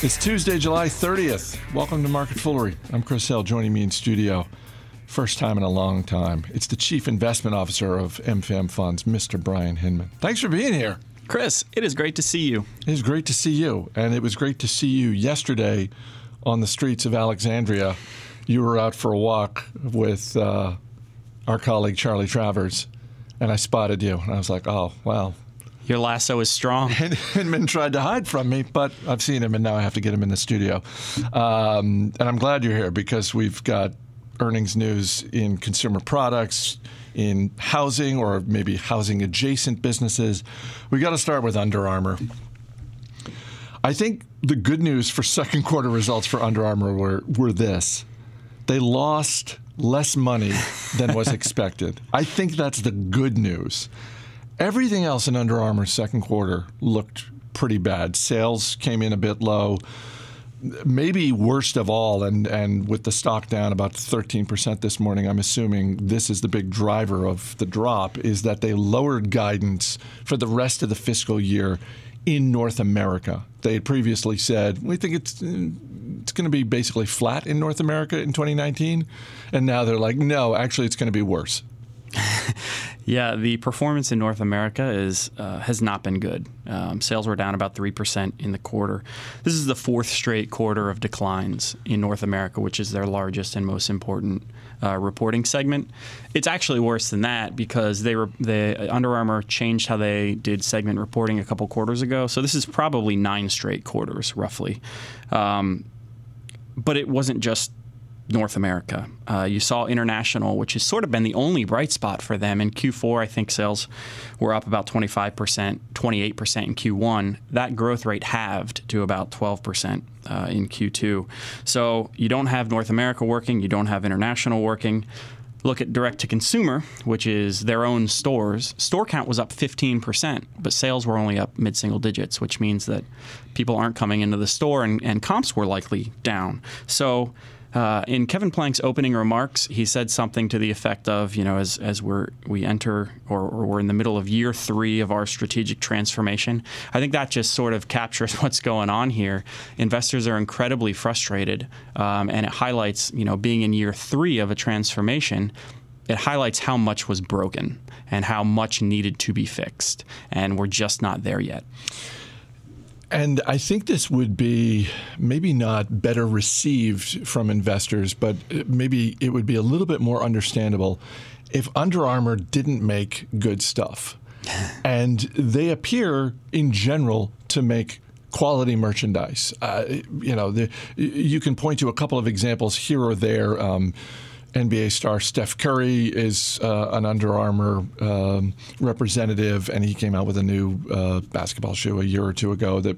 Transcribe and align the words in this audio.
It's 0.00 0.16
Tuesday, 0.16 0.58
July 0.58 0.86
30th. 0.86 1.58
Welcome 1.74 2.04
to 2.04 2.08
Market 2.08 2.38
Foolery. 2.38 2.76
I'm 2.92 3.02
Chris 3.02 3.26
Hill. 3.26 3.42
Joining 3.42 3.72
me 3.72 3.82
in 3.82 3.90
studio, 3.90 4.46
first 5.08 5.40
time 5.40 5.56
in 5.56 5.64
a 5.64 5.68
long 5.68 6.04
time, 6.04 6.46
it's 6.54 6.68
the 6.68 6.76
Chief 6.76 7.08
Investment 7.08 7.56
Officer 7.56 7.98
of 7.98 8.18
MFAM 8.18 8.70
Funds, 8.70 9.02
Mr. 9.02 9.42
Bryan 9.42 9.74
Hinmon. 9.74 10.10
Thanks 10.20 10.40
for 10.40 10.48
being 10.48 10.72
here. 10.72 11.00
Chris, 11.26 11.64
it 11.72 11.82
is 11.82 11.96
great 11.96 12.14
to 12.14 12.22
see 12.22 12.48
you. 12.48 12.64
It 12.86 12.92
is 12.92 13.02
great 13.02 13.26
to 13.26 13.34
see 13.34 13.50
you. 13.50 13.90
And 13.96 14.14
it 14.14 14.22
was 14.22 14.36
great 14.36 14.60
to 14.60 14.68
see 14.68 14.86
you 14.86 15.08
yesterday 15.08 15.90
on 16.46 16.60
the 16.60 16.68
streets 16.68 17.04
of 17.04 17.12
Alexandria. 17.12 17.96
You 18.46 18.62
were 18.62 18.78
out 18.78 18.94
for 18.94 19.12
a 19.12 19.18
walk 19.18 19.64
with 19.82 20.36
uh, 20.36 20.76
our 21.48 21.58
colleague, 21.58 21.96
Charlie 21.96 22.28
Travers, 22.28 22.86
and 23.40 23.50
I 23.50 23.56
spotted 23.56 24.00
you. 24.04 24.18
And 24.18 24.32
I 24.32 24.38
was 24.38 24.48
like, 24.48 24.68
oh, 24.68 24.92
wow, 25.02 25.34
your 25.88 25.98
lasso 25.98 26.40
is 26.40 26.50
strong. 26.50 26.92
And 27.00 27.14
Hinmon 27.32 27.66
tried 27.66 27.94
to 27.94 28.00
hide 28.00 28.28
from 28.28 28.48
me, 28.48 28.62
but 28.62 28.92
I've 29.06 29.22
seen 29.22 29.42
him, 29.42 29.54
and 29.54 29.64
now 29.64 29.74
I 29.74 29.82
have 29.82 29.94
to 29.94 30.00
get 30.00 30.12
him 30.12 30.22
in 30.22 30.28
the 30.28 30.36
studio. 30.36 30.82
Um, 31.32 32.12
and 32.18 32.28
I'm 32.28 32.36
glad 32.36 32.64
you're 32.64 32.76
here 32.76 32.90
because 32.90 33.34
we've 33.34 33.62
got 33.64 33.92
earnings 34.40 34.76
news 34.76 35.22
in 35.32 35.56
consumer 35.56 36.00
products, 36.00 36.78
in 37.14 37.50
housing, 37.58 38.18
or 38.18 38.40
maybe 38.40 38.76
housing 38.76 39.22
adjacent 39.22 39.82
businesses. 39.82 40.44
We've 40.90 41.00
got 41.00 41.10
to 41.10 41.18
start 41.18 41.42
with 41.42 41.56
Under 41.56 41.88
Armour. 41.88 42.18
I 43.82 43.92
think 43.92 44.24
the 44.42 44.56
good 44.56 44.82
news 44.82 45.10
for 45.10 45.22
second 45.22 45.64
quarter 45.64 45.88
results 45.88 46.26
for 46.26 46.42
Under 46.42 46.64
Armour 46.64 46.94
were, 46.94 47.22
were 47.26 47.52
this 47.52 48.04
they 48.66 48.78
lost 48.78 49.58
less 49.78 50.14
money 50.14 50.52
than 50.98 51.14
was 51.14 51.28
expected. 51.32 52.00
I 52.12 52.22
think 52.22 52.52
that's 52.52 52.82
the 52.82 52.90
good 52.90 53.38
news. 53.38 53.88
Everything 54.58 55.04
else 55.04 55.28
in 55.28 55.36
Under 55.36 55.60
Armour's 55.60 55.92
second 55.92 56.22
quarter 56.22 56.66
looked 56.80 57.26
pretty 57.52 57.78
bad. 57.78 58.16
Sales 58.16 58.76
came 58.76 59.02
in 59.02 59.12
a 59.12 59.16
bit 59.16 59.40
low. 59.40 59.78
Maybe 60.84 61.30
worst 61.30 61.76
of 61.76 61.88
all, 61.88 62.24
and, 62.24 62.44
and 62.48 62.88
with 62.88 63.04
the 63.04 63.12
stock 63.12 63.46
down 63.46 63.70
about 63.70 63.92
13% 63.92 64.80
this 64.80 64.98
morning, 64.98 65.28
I'm 65.28 65.38
assuming 65.38 65.98
this 65.98 66.28
is 66.28 66.40
the 66.40 66.48
big 66.48 66.70
driver 66.70 67.24
of 67.24 67.56
the 67.58 67.66
drop, 67.66 68.18
is 68.18 68.42
that 68.42 68.60
they 68.60 68.74
lowered 68.74 69.30
guidance 69.30 69.98
for 70.24 70.36
the 70.36 70.48
rest 70.48 70.82
of 70.82 70.88
the 70.88 70.96
fiscal 70.96 71.40
year 71.40 71.78
in 72.26 72.50
North 72.50 72.80
America. 72.80 73.44
They 73.62 73.74
had 73.74 73.84
previously 73.84 74.36
said, 74.36 74.82
we 74.82 74.96
think 74.96 75.14
it's 75.14 75.40
it's 75.40 76.32
going 76.32 76.44
to 76.44 76.50
be 76.50 76.62
basically 76.62 77.06
flat 77.06 77.46
in 77.46 77.58
North 77.58 77.80
America 77.80 78.18
in 78.18 78.32
2019. 78.32 79.06
And 79.52 79.64
now 79.64 79.84
they're 79.84 79.98
like, 79.98 80.16
no, 80.16 80.54
actually, 80.54 80.86
it's 80.86 80.96
going 80.96 81.06
to 81.06 81.12
be 81.12 81.22
worse. 81.22 81.62
yeah, 83.04 83.36
the 83.36 83.56
performance 83.58 84.12
in 84.12 84.18
North 84.18 84.40
America 84.40 84.90
is 84.90 85.30
uh, 85.38 85.60
has 85.60 85.80
not 85.80 86.02
been 86.02 86.20
good. 86.20 86.46
Um, 86.66 87.00
sales 87.00 87.26
were 87.26 87.36
down 87.36 87.54
about 87.54 87.74
three 87.74 87.90
percent 87.90 88.34
in 88.38 88.52
the 88.52 88.58
quarter. 88.58 89.02
This 89.44 89.54
is 89.54 89.66
the 89.66 89.74
fourth 89.74 90.08
straight 90.08 90.50
quarter 90.50 90.90
of 90.90 91.00
declines 91.00 91.76
in 91.84 92.00
North 92.00 92.22
America, 92.22 92.60
which 92.60 92.80
is 92.80 92.92
their 92.92 93.06
largest 93.06 93.56
and 93.56 93.64
most 93.66 93.90
important 93.90 94.42
uh, 94.82 94.96
reporting 94.96 95.44
segment. 95.44 95.90
It's 96.34 96.46
actually 96.46 96.80
worse 96.80 97.10
than 97.10 97.22
that 97.22 97.56
because 97.56 98.02
they 98.02 98.16
were 98.16 98.30
the 98.40 98.88
Under 98.94 99.14
Armour 99.14 99.42
changed 99.42 99.86
how 99.88 99.96
they 99.96 100.34
did 100.34 100.64
segment 100.64 100.98
reporting 100.98 101.38
a 101.40 101.44
couple 101.44 101.66
quarters 101.68 102.02
ago. 102.02 102.26
So 102.26 102.42
this 102.42 102.54
is 102.54 102.66
probably 102.66 103.16
nine 103.16 103.48
straight 103.48 103.84
quarters, 103.84 104.36
roughly. 104.36 104.80
Um, 105.32 105.84
but 106.76 106.96
it 106.96 107.08
wasn't 107.08 107.40
just 107.40 107.72
North 108.28 108.56
America. 108.56 109.08
Uh, 109.26 109.44
you 109.44 109.58
saw 109.58 109.86
international, 109.86 110.58
which 110.58 110.74
has 110.74 110.82
sort 110.82 111.02
of 111.02 111.10
been 111.10 111.22
the 111.22 111.34
only 111.34 111.64
bright 111.64 111.92
spot 111.92 112.20
for 112.20 112.36
them. 112.36 112.60
In 112.60 112.70
Q4, 112.70 113.22
I 113.22 113.26
think 113.26 113.50
sales 113.50 113.88
were 114.38 114.52
up 114.52 114.66
about 114.66 114.86
25%, 114.86 115.80
28% 115.94 116.62
in 116.64 116.74
Q1. 116.74 117.38
That 117.50 117.74
growth 117.74 118.04
rate 118.04 118.24
halved 118.24 118.86
to 118.90 119.02
about 119.02 119.30
12% 119.30 120.02
uh, 120.26 120.46
in 120.50 120.68
Q2. 120.68 121.26
So 121.64 122.10
you 122.16 122.28
don't 122.28 122.46
have 122.46 122.70
North 122.70 122.90
America 122.90 123.24
working, 123.24 123.60
you 123.60 123.68
don't 123.68 123.86
have 123.86 124.04
international 124.04 124.62
working. 124.62 125.06
Look 125.64 125.80
at 125.80 125.92
direct 125.92 126.20
to 126.20 126.28
consumer, 126.28 126.84
which 127.04 127.26
is 127.26 127.62
their 127.62 127.84
own 127.84 128.06
stores. 128.06 128.74
Store 128.78 129.04
count 129.04 129.26
was 129.26 129.40
up 129.40 129.50
15%, 129.50 130.44
but 130.58 130.72
sales 130.72 131.04
were 131.04 131.18
only 131.18 131.36
up 131.38 131.58
mid 131.58 131.76
single 131.76 131.98
digits, 131.98 132.40
which 132.40 132.60
means 132.60 132.86
that 132.86 133.02
people 133.54 133.74
aren't 133.74 133.96
coming 133.96 134.20
into 134.20 134.36
the 134.36 134.46
store 134.46 134.84
and, 134.84 135.02
and 135.02 135.20
comps 135.20 135.56
were 135.56 135.66
likely 135.66 136.12
down. 136.22 136.62
So 136.86 137.34
uh, 137.74 138.02
in 138.08 138.26
Kevin 138.26 138.50
Plank's 138.50 138.80
opening 138.82 139.14
remarks, 139.14 139.66
he 139.66 139.84
said 139.84 140.10
something 140.10 140.48
to 140.48 140.58
the 140.58 140.70
effect 140.70 141.08
of, 141.08 141.34
you 141.34 141.44
know, 141.44 141.58
as, 141.58 141.76
as 141.78 142.02
we're, 142.02 142.28
we 142.46 142.64
enter 142.64 143.10
or, 143.28 143.42
or, 143.42 143.66
we're 143.66 143.80
in 143.80 143.88
the 143.88 143.92
middle 143.92 144.16
of 144.16 144.26
year 144.26 144.54
three 144.54 145.00
of 145.00 145.12
our 145.12 145.26
strategic 145.26 145.78
transformation, 145.78 146.62
I 146.94 147.00
think 147.00 147.12
that 147.12 147.30
just 147.30 147.52
sort 147.52 147.74
of 147.74 147.88
captures 147.88 148.32
what's 148.42 148.60
going 148.60 148.88
on 148.88 149.10
here. 149.10 149.44
Investors 149.76 150.26
are 150.26 150.38
incredibly 150.38 150.94
frustrated, 150.94 151.68
um, 151.96 152.30
and 152.30 152.46
it 152.46 152.52
highlights, 152.52 153.12
you 153.14 153.24
know, 153.24 153.36
being 153.36 153.62
in 153.62 153.74
year 153.74 153.92
three 153.92 154.38
of 154.38 154.50
a 154.50 154.54
transformation, 154.54 155.52
it 156.08 156.16
highlights 156.16 156.60
how 156.60 156.78
much 156.78 157.06
was 157.06 157.20
broken 157.20 157.78
and 158.10 158.24
how 158.24 158.42
much 158.42 158.80
needed 158.80 159.18
to 159.18 159.34
be 159.34 159.44
fixed. 159.44 160.06
And 160.30 160.58
we're 160.58 160.68
just 160.68 161.02
not 161.02 161.22
there 161.22 161.40
yet. 161.40 161.64
And 163.10 163.40
I 163.46 163.56
think 163.56 163.86
this 163.86 164.10
would 164.10 164.36
be 164.36 164.88
maybe 165.18 165.52
not 165.52 166.02
better 166.02 166.26
received 166.26 167.26
from 167.26 167.48
investors, 167.48 168.12
but 168.12 168.36
maybe 168.68 169.16
it 169.20 169.30
would 169.30 169.46
be 169.46 169.54
a 169.54 169.62
little 169.62 169.86
bit 169.86 170.00
more 170.00 170.22
understandable 170.22 171.00
if 171.50 171.68
Under 171.74 172.06
Armour 172.06 172.36
didn't 172.36 172.84
make 172.86 173.26
good 173.38 173.62
stuff. 173.62 174.18
and 174.84 175.20
they 175.34 175.70
appear, 175.70 176.34
in 176.52 176.72
general, 176.72 177.32
to 177.48 177.62
make 177.62 178.00
quality 178.30 178.76
merchandise. 178.76 179.54
Uh, 179.60 179.84
you 179.88 180.36
know, 180.36 180.50
the, 180.50 180.68
you 180.96 181.40
can 181.40 181.54
point 181.54 181.78
to 181.78 181.88
a 181.88 181.92
couple 181.92 182.18
of 182.18 182.26
examples 182.26 182.76
here 182.76 183.02
or 183.02 183.14
there. 183.14 183.60
Um, 183.60 183.94
NBA 184.54 184.92
star 184.92 185.20
Steph 185.20 185.58
Curry 185.58 186.06
is 186.06 186.58
uh, 186.62 186.90
an 186.92 187.04
Under 187.04 187.36
Armour 187.36 187.84
um, 188.00 188.54
representative, 188.80 189.68
and 189.68 189.84
he 189.84 189.94
came 189.94 190.14
out 190.14 190.26
with 190.26 190.38
a 190.38 190.42
new 190.42 190.80
uh, 190.90 191.20
basketball 191.20 191.74
shoe 191.74 192.00
a 192.00 192.04
year 192.04 192.24
or 192.24 192.32
two 192.32 192.52
ago 192.52 192.80
that 192.80 192.96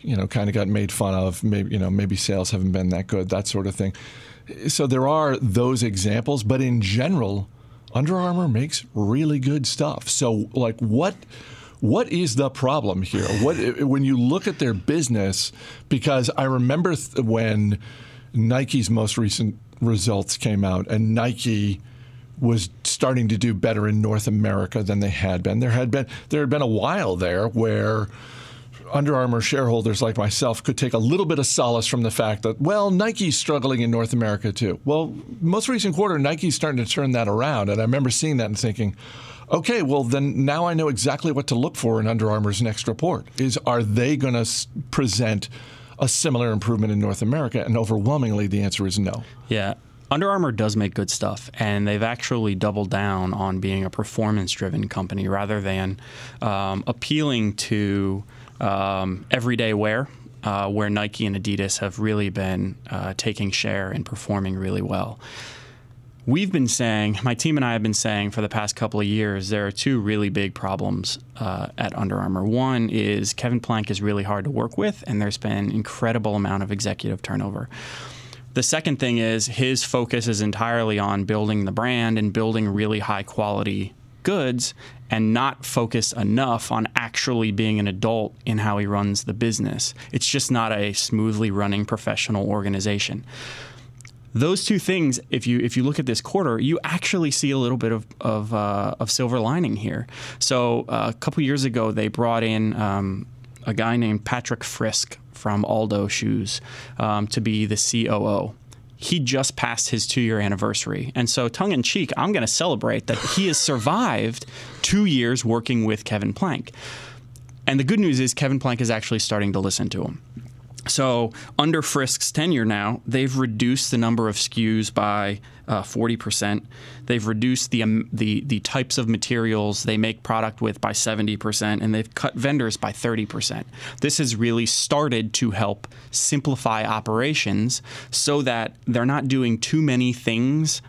you 0.00 0.16
know 0.16 0.26
kind 0.26 0.48
of 0.48 0.54
got 0.54 0.68
made 0.68 0.92
fun 0.92 1.14
of. 1.14 1.42
Maybe 1.42 1.72
you 1.72 1.78
know 1.78 1.90
maybe 1.90 2.14
sales 2.16 2.50
haven't 2.50 2.72
been 2.72 2.90
that 2.90 3.08
good, 3.08 3.28
that 3.30 3.48
sort 3.48 3.66
of 3.66 3.74
thing. 3.74 3.94
So 4.68 4.86
there 4.86 5.08
are 5.08 5.36
those 5.38 5.82
examples, 5.82 6.44
but 6.44 6.60
in 6.60 6.80
general, 6.80 7.48
Under 7.92 8.16
Armour 8.16 8.46
makes 8.46 8.84
really 8.94 9.40
good 9.40 9.66
stuff. 9.66 10.08
So 10.08 10.48
like 10.52 10.78
what? 10.80 11.16
What 11.80 12.10
is 12.10 12.36
the 12.36 12.48
problem 12.48 13.02
here? 13.02 13.28
What 13.42 13.56
when 13.80 14.02
you 14.02 14.16
look 14.16 14.46
at 14.46 14.58
their 14.58 14.72
business? 14.72 15.52
Because 15.88 16.30
I 16.36 16.44
remember 16.44 16.94
th- 16.94 17.18
when 17.18 17.78
Nike's 18.32 18.88
most 18.88 19.18
recent 19.18 19.58
results 19.80 20.36
came 20.36 20.64
out, 20.64 20.88
and 20.88 21.14
Nike 21.14 21.80
was 22.38 22.68
starting 22.84 23.28
to 23.28 23.38
do 23.38 23.54
better 23.54 23.88
in 23.88 24.00
North 24.00 24.26
America 24.26 24.82
than 24.82 25.00
they 25.00 25.10
had 25.10 25.42
been. 25.42 25.60
There 25.60 25.70
had 25.70 25.90
been 25.90 26.06
there 26.28 26.40
had 26.40 26.50
been 26.50 26.62
a 26.62 26.66
while 26.66 27.16
there 27.16 27.48
where 27.48 28.08
Under 28.92 29.16
Armour 29.16 29.40
shareholders 29.40 30.02
like 30.02 30.16
myself 30.16 30.62
could 30.62 30.76
take 30.76 30.92
a 30.92 30.98
little 30.98 31.26
bit 31.26 31.38
of 31.38 31.46
solace 31.46 31.86
from 31.86 32.02
the 32.02 32.10
fact 32.10 32.42
that 32.42 32.60
well, 32.60 32.90
Nike's 32.90 33.36
struggling 33.36 33.80
in 33.80 33.90
North 33.90 34.12
America 34.12 34.52
too. 34.52 34.80
Well, 34.84 35.14
most 35.40 35.68
recent 35.68 35.94
quarter, 35.94 36.18
Nike's 36.18 36.54
starting 36.54 36.84
to 36.84 36.90
turn 36.90 37.12
that 37.12 37.28
around, 37.28 37.70
and 37.70 37.80
I 37.80 37.84
remember 37.84 38.10
seeing 38.10 38.36
that 38.38 38.46
and 38.46 38.58
thinking. 38.58 38.96
Okay, 39.48 39.80
well 39.80 40.02
then 40.02 40.44
now 40.44 40.66
I 40.66 40.74
know 40.74 40.88
exactly 40.88 41.30
what 41.30 41.46
to 41.48 41.54
look 41.54 41.76
for 41.76 42.00
in 42.00 42.08
Under 42.08 42.30
Armour's 42.32 42.60
next 42.60 42.88
report. 42.88 43.26
Is 43.38 43.56
are 43.64 43.82
they 43.82 44.16
going 44.16 44.34
to 44.34 44.44
present 44.90 45.48
a 45.98 46.08
similar 46.08 46.52
improvement 46.52 46.92
in 46.92 46.98
North 46.98 47.22
America? 47.22 47.64
And 47.64 47.76
overwhelmingly, 47.76 48.46
the 48.46 48.62
answer 48.62 48.86
is 48.86 48.98
no. 48.98 49.24
Yeah. 49.48 49.74
Under 50.10 50.30
Armour 50.30 50.52
does 50.52 50.76
make 50.76 50.94
good 50.94 51.10
stuff, 51.10 51.50
and 51.54 51.86
they've 51.86 52.02
actually 52.02 52.54
doubled 52.54 52.90
down 52.90 53.34
on 53.34 53.58
being 53.58 53.84
a 53.84 53.90
performance 53.90 54.52
driven 54.52 54.88
company 54.88 55.26
rather 55.26 55.60
than 55.60 55.98
um, 56.40 56.84
appealing 56.86 57.54
to 57.54 58.22
um, 58.60 59.26
everyday 59.30 59.74
wear. 59.74 60.08
Uh, 60.44 60.68
where 60.68 60.88
Nike 60.88 61.26
and 61.26 61.34
Adidas 61.34 61.78
have 61.80 61.98
really 61.98 62.28
been 62.28 62.76
uh, 62.88 63.14
taking 63.16 63.50
share 63.50 63.90
and 63.90 64.06
performing 64.06 64.54
really 64.54 64.82
well. 64.82 65.18
We've 66.28 66.50
been 66.50 66.66
saying, 66.66 67.20
my 67.22 67.34
team 67.34 67.56
and 67.56 67.64
I 67.64 67.72
have 67.72 67.84
been 67.84 67.94
saying 67.94 68.32
for 68.32 68.40
the 68.40 68.48
past 68.48 68.74
couple 68.74 68.98
of 68.98 69.06
years, 69.06 69.48
there 69.48 69.64
are 69.64 69.70
two 69.70 70.00
really 70.00 70.28
big 70.28 70.54
problems 70.54 71.20
uh, 71.36 71.68
at 71.78 71.96
Under 71.96 72.18
Armour. 72.18 72.42
One 72.42 72.90
is 72.90 73.32
Kevin 73.32 73.60
Plank 73.60 73.92
is 73.92 74.02
really 74.02 74.24
hard 74.24 74.42
to 74.42 74.50
work 74.50 74.76
with, 74.76 75.04
and 75.06 75.22
there's 75.22 75.36
been 75.36 75.52
an 75.52 75.70
incredible 75.70 76.34
amount 76.34 76.64
of 76.64 76.72
executive 76.72 77.22
turnover. 77.22 77.68
The 78.54 78.64
second 78.64 78.98
thing 78.98 79.18
is 79.18 79.46
his 79.46 79.84
focus 79.84 80.26
is 80.26 80.40
entirely 80.40 80.98
on 80.98 81.26
building 81.26 81.64
the 81.64 81.70
brand 81.70 82.18
and 82.18 82.32
building 82.32 82.66
really 82.66 82.98
high 82.98 83.22
quality 83.22 83.94
goods 84.24 84.74
and 85.08 85.32
not 85.32 85.64
focused 85.64 86.12
enough 86.14 86.72
on 86.72 86.88
actually 86.96 87.52
being 87.52 87.78
an 87.78 87.86
adult 87.86 88.34
in 88.44 88.58
how 88.58 88.78
he 88.78 88.86
runs 88.86 89.22
the 89.22 89.32
business. 89.32 89.94
It's 90.10 90.26
just 90.26 90.50
not 90.50 90.72
a 90.72 90.92
smoothly 90.92 91.52
running 91.52 91.84
professional 91.84 92.48
organization 92.48 93.24
those 94.36 94.64
two 94.64 94.78
things, 94.78 95.18
if 95.30 95.46
you 95.46 95.58
if 95.60 95.76
you 95.76 95.82
look 95.82 95.98
at 95.98 96.06
this 96.06 96.20
quarter, 96.20 96.58
you 96.58 96.78
actually 96.84 97.30
see 97.30 97.50
a 97.50 97.58
little 97.58 97.78
bit 97.78 97.92
of 97.92 98.06
of, 98.20 98.52
uh, 98.52 98.94
of 99.00 99.10
silver 99.10 99.40
lining 99.40 99.76
here. 99.76 100.06
So 100.38 100.84
uh, 100.88 101.12
a 101.14 101.18
couple 101.18 101.42
years 101.42 101.64
ago, 101.64 101.90
they 101.90 102.08
brought 102.08 102.44
in 102.44 102.74
um, 102.74 103.26
a 103.66 103.72
guy 103.72 103.96
named 103.96 104.24
Patrick 104.24 104.62
Frisk 104.62 105.18
from 105.32 105.64
Aldo 105.64 106.08
Shoes 106.08 106.60
um, 106.98 107.26
to 107.28 107.40
be 107.40 107.66
the 107.66 107.76
COO 107.76 108.54
he 108.98 109.18
just 109.18 109.56
passed 109.56 109.90
his 109.90 110.06
two 110.06 110.22
year 110.22 110.40
anniversary. 110.40 111.12
And 111.14 111.28
so, 111.28 111.48
tongue 111.48 111.72
in 111.72 111.82
cheek, 111.82 112.12
I'm 112.16 112.32
going 112.32 112.40
to 112.42 112.46
celebrate 112.46 113.08
that 113.08 113.18
he 113.18 113.46
has 113.48 113.58
survived 113.58 114.46
two 114.80 115.04
years 115.04 115.44
working 115.44 115.84
with 115.84 116.04
Kevin 116.04 116.32
Plank. 116.32 116.72
And 117.66 117.78
the 117.78 117.84
good 117.84 118.00
news 118.00 118.20
is, 118.20 118.32
Kevin 118.32 118.58
Plank 118.58 118.80
is 118.80 118.90
actually 118.90 119.18
starting 119.18 119.52
to 119.52 119.60
listen 119.60 119.90
to 119.90 120.02
him. 120.02 120.22
So, 120.88 121.32
under 121.58 121.82
Frisk's 121.82 122.30
tenure 122.30 122.64
now, 122.64 123.00
they've 123.06 123.36
reduced 123.36 123.90
the 123.90 123.98
number 123.98 124.28
of 124.28 124.36
SKUs 124.36 124.92
by 124.92 125.40
uh, 125.68 125.82
40%. 125.82 126.64
They've 127.06 127.26
reduced 127.26 127.70
the, 127.70 127.82
um, 127.82 128.08
the, 128.12 128.42
the 128.46 128.60
types 128.60 128.98
of 128.98 129.08
materials 129.08 129.82
they 129.82 129.96
make 129.96 130.22
product 130.22 130.60
with 130.60 130.80
by 130.80 130.92
70%, 130.92 131.82
and 131.82 131.94
they've 131.94 132.14
cut 132.14 132.34
vendors 132.34 132.76
by 132.76 132.92
30%. 132.92 133.64
This 134.00 134.18
has 134.18 134.36
really 134.36 134.66
started 134.66 135.32
to 135.34 135.50
help 135.50 135.88
simplify 136.10 136.84
operations 136.84 137.82
so 138.10 138.42
that 138.42 138.76
they're 138.86 139.06
not 139.06 139.28
doing 139.28 139.58
too 139.58 139.82
many 139.82 140.12
things 140.12 140.82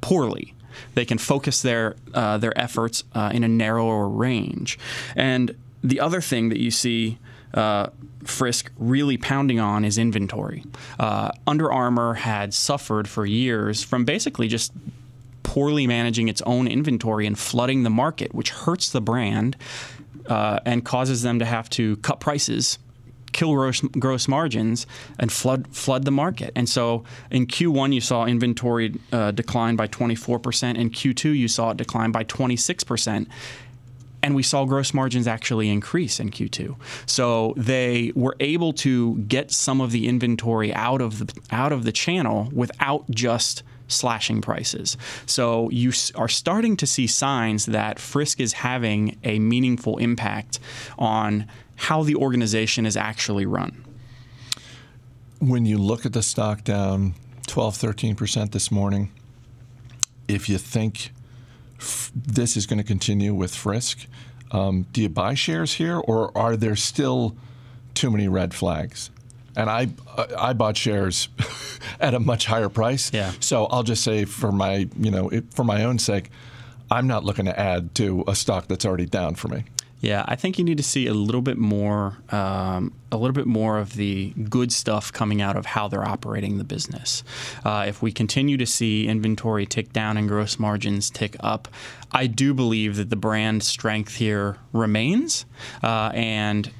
poorly. 0.00 0.54
They 0.94 1.04
can 1.04 1.18
focus 1.18 1.62
their, 1.62 1.96
uh, 2.14 2.38
their 2.38 2.58
efforts 2.58 3.04
uh, 3.14 3.30
in 3.32 3.44
a 3.44 3.48
narrower 3.48 4.08
range. 4.08 4.78
And 5.16 5.56
the 5.82 6.00
other 6.00 6.20
thing 6.20 6.50
that 6.50 6.60
you 6.60 6.70
see 6.70 7.18
uh, 7.54 7.88
Frisk 8.24 8.70
really 8.78 9.16
pounding 9.16 9.60
on 9.60 9.84
is 9.84 9.96
inventory. 9.96 10.64
Uh, 10.98 11.30
Under 11.46 11.72
Armour 11.72 12.14
had 12.14 12.52
suffered 12.52 13.08
for 13.08 13.24
years 13.24 13.82
from 13.82 14.04
basically 14.04 14.46
just 14.46 14.72
poorly 15.42 15.86
managing 15.86 16.28
its 16.28 16.42
own 16.42 16.68
inventory 16.68 17.26
and 17.26 17.38
flooding 17.38 17.82
the 17.82 17.90
market, 17.90 18.34
which 18.34 18.50
hurts 18.50 18.90
the 18.90 19.00
brand 19.00 19.56
uh, 20.26 20.60
and 20.64 20.84
causes 20.84 21.22
them 21.22 21.38
to 21.38 21.44
have 21.44 21.68
to 21.70 21.96
cut 21.98 22.20
prices 22.20 22.78
kill 23.32 23.54
gross, 23.54 23.80
gross, 23.80 24.28
margins 24.28 24.86
and 25.18 25.32
flood 25.32 25.68
flood 25.68 26.04
the 26.04 26.10
market. 26.10 26.52
And 26.56 26.68
so 26.68 27.04
in 27.30 27.46
Q1 27.46 27.92
you 27.92 28.00
saw 28.00 28.26
inventory 28.26 28.98
uh, 29.12 29.30
decline 29.30 29.76
by 29.76 29.86
24%. 29.86 30.76
In 30.76 30.90
Q2 30.90 31.36
you 31.36 31.48
saw 31.48 31.70
it 31.70 31.76
decline 31.76 32.12
by 32.12 32.24
26% 32.24 33.26
and 34.22 34.34
we 34.34 34.42
saw 34.42 34.64
gross 34.64 34.92
margins 34.92 35.26
actually 35.26 35.68
increase 35.68 36.20
in 36.20 36.30
Q2. 36.30 36.76
So 37.06 37.54
they 37.56 38.12
were 38.14 38.36
able 38.40 38.72
to 38.74 39.16
get 39.18 39.50
some 39.50 39.80
of 39.80 39.90
the 39.90 40.08
inventory 40.08 40.72
out 40.74 41.00
of 41.00 41.26
the 41.26 41.40
out 41.50 41.72
of 41.72 41.84
the 41.84 41.92
channel 41.92 42.50
without 42.52 43.10
just 43.10 43.62
slashing 43.88 44.40
prices. 44.40 44.96
So 45.26 45.68
you 45.70 45.92
are 46.14 46.28
starting 46.28 46.76
to 46.76 46.86
see 46.86 47.06
signs 47.06 47.66
that 47.66 47.98
Frisk 47.98 48.40
is 48.40 48.52
having 48.52 49.18
a 49.24 49.38
meaningful 49.38 49.98
impact 49.98 50.60
on 50.98 51.46
how 51.76 52.02
the 52.02 52.14
organization 52.14 52.86
is 52.86 52.96
actually 52.96 53.46
run. 53.46 53.84
When 55.40 55.64
you 55.64 55.78
look 55.78 56.04
at 56.04 56.12
the 56.12 56.22
stock 56.22 56.64
down 56.64 57.14
12, 57.46 57.74
13% 57.76 58.52
this 58.52 58.70
morning, 58.70 59.10
if 60.28 60.48
you 60.48 60.58
think 60.58 61.10
this 62.14 62.56
is 62.56 62.66
going 62.66 62.78
to 62.78 62.84
continue 62.84 63.34
with 63.34 63.54
Frisk. 63.54 64.06
Um, 64.52 64.86
do 64.92 65.02
you 65.02 65.08
buy 65.08 65.34
shares 65.34 65.74
here, 65.74 65.98
or 65.98 66.36
are 66.36 66.56
there 66.56 66.76
still 66.76 67.36
too 67.94 68.10
many 68.10 68.28
red 68.28 68.54
flags? 68.54 69.10
And 69.56 69.68
I 69.68 69.88
I 70.38 70.52
bought 70.52 70.76
shares 70.76 71.28
at 72.00 72.14
a 72.14 72.20
much 72.20 72.46
higher 72.46 72.68
price. 72.68 73.12
Yeah. 73.12 73.32
So 73.40 73.66
I'll 73.66 73.82
just 73.82 74.02
say 74.02 74.24
for 74.24 74.52
my 74.52 74.88
you 74.98 75.10
know 75.10 75.30
for 75.50 75.64
my 75.64 75.84
own 75.84 75.98
sake, 75.98 76.30
I'm 76.90 77.06
not 77.06 77.24
looking 77.24 77.44
to 77.44 77.58
add 77.58 77.94
to 77.96 78.24
a 78.26 78.34
stock 78.34 78.68
that's 78.68 78.84
already 78.84 79.06
down 79.06 79.34
for 79.34 79.48
me. 79.48 79.64
Yeah, 80.00 80.24
I 80.26 80.34
think 80.34 80.58
you 80.58 80.64
need 80.64 80.78
to 80.78 80.82
see 80.82 81.06
a 81.06 81.14
little 81.14 81.42
bit 81.42 81.58
more, 81.58 82.16
um, 82.30 82.94
a 83.12 83.18
little 83.18 83.34
bit 83.34 83.46
more 83.46 83.78
of 83.78 83.94
the 83.94 84.30
good 84.48 84.72
stuff 84.72 85.12
coming 85.12 85.42
out 85.42 85.56
of 85.56 85.66
how 85.66 85.88
they're 85.88 86.06
operating 86.06 86.56
the 86.56 86.64
business. 86.64 87.22
Uh, 87.64 87.84
if 87.86 88.00
we 88.00 88.10
continue 88.10 88.56
to 88.56 88.66
see 88.66 89.06
inventory 89.06 89.66
tick 89.66 89.92
down 89.92 90.16
and 90.16 90.26
gross 90.26 90.58
margins 90.58 91.10
tick 91.10 91.36
up, 91.40 91.68
I 92.12 92.26
do 92.28 92.54
believe 92.54 92.96
that 92.96 93.10
the 93.10 93.16
brand 93.16 93.62
strength 93.62 94.16
here 94.16 94.56
remains, 94.72 95.44
uh, 95.82 96.10
and 96.14 96.70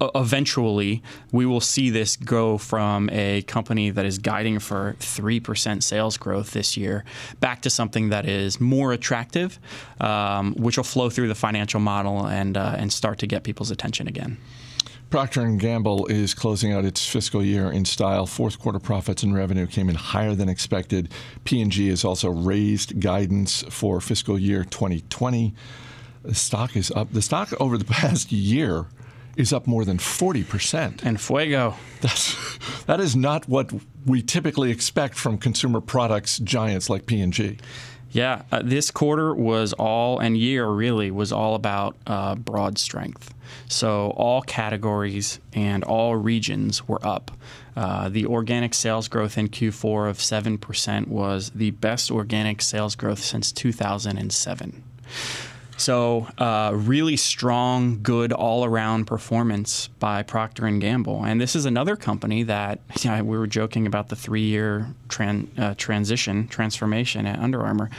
eventually 0.00 1.02
we 1.32 1.46
will 1.46 1.60
see 1.60 1.90
this 1.90 2.16
go 2.16 2.58
from 2.58 3.08
a 3.10 3.42
company 3.42 3.90
that 3.90 4.04
is 4.04 4.18
guiding 4.18 4.58
for 4.58 4.96
3% 5.00 5.82
sales 5.82 6.16
growth 6.16 6.52
this 6.52 6.76
year 6.76 7.04
back 7.40 7.62
to 7.62 7.70
something 7.70 8.10
that 8.10 8.26
is 8.26 8.60
more 8.60 8.92
attractive, 8.92 9.58
um, 10.00 10.54
which 10.54 10.76
will 10.76 10.84
flow 10.84 11.10
through 11.10 11.28
the 11.28 11.34
financial 11.34 11.80
model 11.80 12.26
and, 12.26 12.56
uh, 12.56 12.74
and 12.78 12.92
start 12.92 13.18
to 13.18 13.26
get 13.26 13.42
people's 13.42 13.70
attention 13.70 14.06
again. 14.06 14.38
Procter 15.10 15.48
& 15.50 15.56
Gamble 15.56 16.06
is 16.08 16.34
closing 16.34 16.74
out 16.74 16.84
its 16.84 17.08
fiscal 17.08 17.42
year 17.42 17.72
in 17.72 17.86
style. 17.86 18.26
Fourth 18.26 18.58
quarter 18.58 18.78
profits 18.78 19.22
and 19.22 19.34
revenue 19.34 19.66
came 19.66 19.88
in 19.88 19.94
higher 19.94 20.34
than 20.34 20.50
expected. 20.50 21.10
P&G 21.44 21.88
has 21.88 22.04
also 22.04 22.28
raised 22.28 23.00
guidance 23.00 23.64
for 23.70 24.02
fiscal 24.02 24.38
year 24.38 24.64
2020. 24.64 25.54
The 26.24 26.34
stock 26.34 26.76
is 26.76 26.90
up. 26.90 27.10
The 27.10 27.22
stock 27.22 27.54
over 27.58 27.78
the 27.78 27.84
past 27.86 28.32
year 28.32 28.84
is 29.38 29.52
up 29.52 29.66
more 29.66 29.84
than 29.84 29.96
40%. 29.96 31.04
And 31.04 31.18
fuego. 31.18 31.74
That's, 32.00 32.58
that 32.84 33.00
is 33.00 33.16
not 33.16 33.48
what 33.48 33.72
we 34.04 34.20
typically 34.20 34.70
expect 34.70 35.14
from 35.14 35.38
consumer 35.38 35.80
products 35.80 36.38
giants 36.40 36.90
like 36.90 37.06
P&G. 37.06 37.58
Yeah, 38.10 38.42
uh, 38.50 38.62
this 38.64 38.90
quarter 38.90 39.34
was 39.34 39.74
all, 39.74 40.18
and 40.18 40.36
year 40.36 40.66
really, 40.66 41.10
was 41.10 41.30
all 41.30 41.54
about 41.54 41.96
uh, 42.06 42.34
broad 42.36 42.78
strength. 42.78 43.34
So 43.68 44.10
all 44.16 44.42
categories 44.42 45.40
and 45.52 45.84
all 45.84 46.16
regions 46.16 46.88
were 46.88 47.04
up. 47.06 47.30
Uh, 47.76 48.08
the 48.08 48.26
organic 48.26 48.74
sales 48.74 49.08
growth 49.08 49.38
in 49.38 49.48
Q4 49.48 50.08
of 50.08 50.18
7% 50.18 51.08
was 51.08 51.50
the 51.50 51.70
best 51.72 52.10
organic 52.10 52.62
sales 52.62 52.96
growth 52.96 53.22
since 53.22 53.52
2007. 53.52 54.82
So, 55.78 56.26
uh, 56.38 56.72
really 56.74 57.16
strong, 57.16 58.02
good 58.02 58.32
all-around 58.32 59.04
performance 59.04 59.86
by 60.00 60.24
Procter 60.24 60.66
and 60.66 60.80
Gamble, 60.80 61.24
and 61.24 61.40
this 61.40 61.54
is 61.54 61.66
another 61.66 61.94
company 61.94 62.42
that 62.42 62.80
you 63.00 63.10
know, 63.10 63.22
we 63.22 63.38
were 63.38 63.46
joking 63.46 63.86
about 63.86 64.08
the 64.08 64.16
three-year 64.16 64.88
tran- 65.08 65.46
uh, 65.56 65.76
transition 65.78 66.48
transformation 66.48 67.26
at 67.26 67.38
Under 67.38 67.62
Armour. 67.62 67.90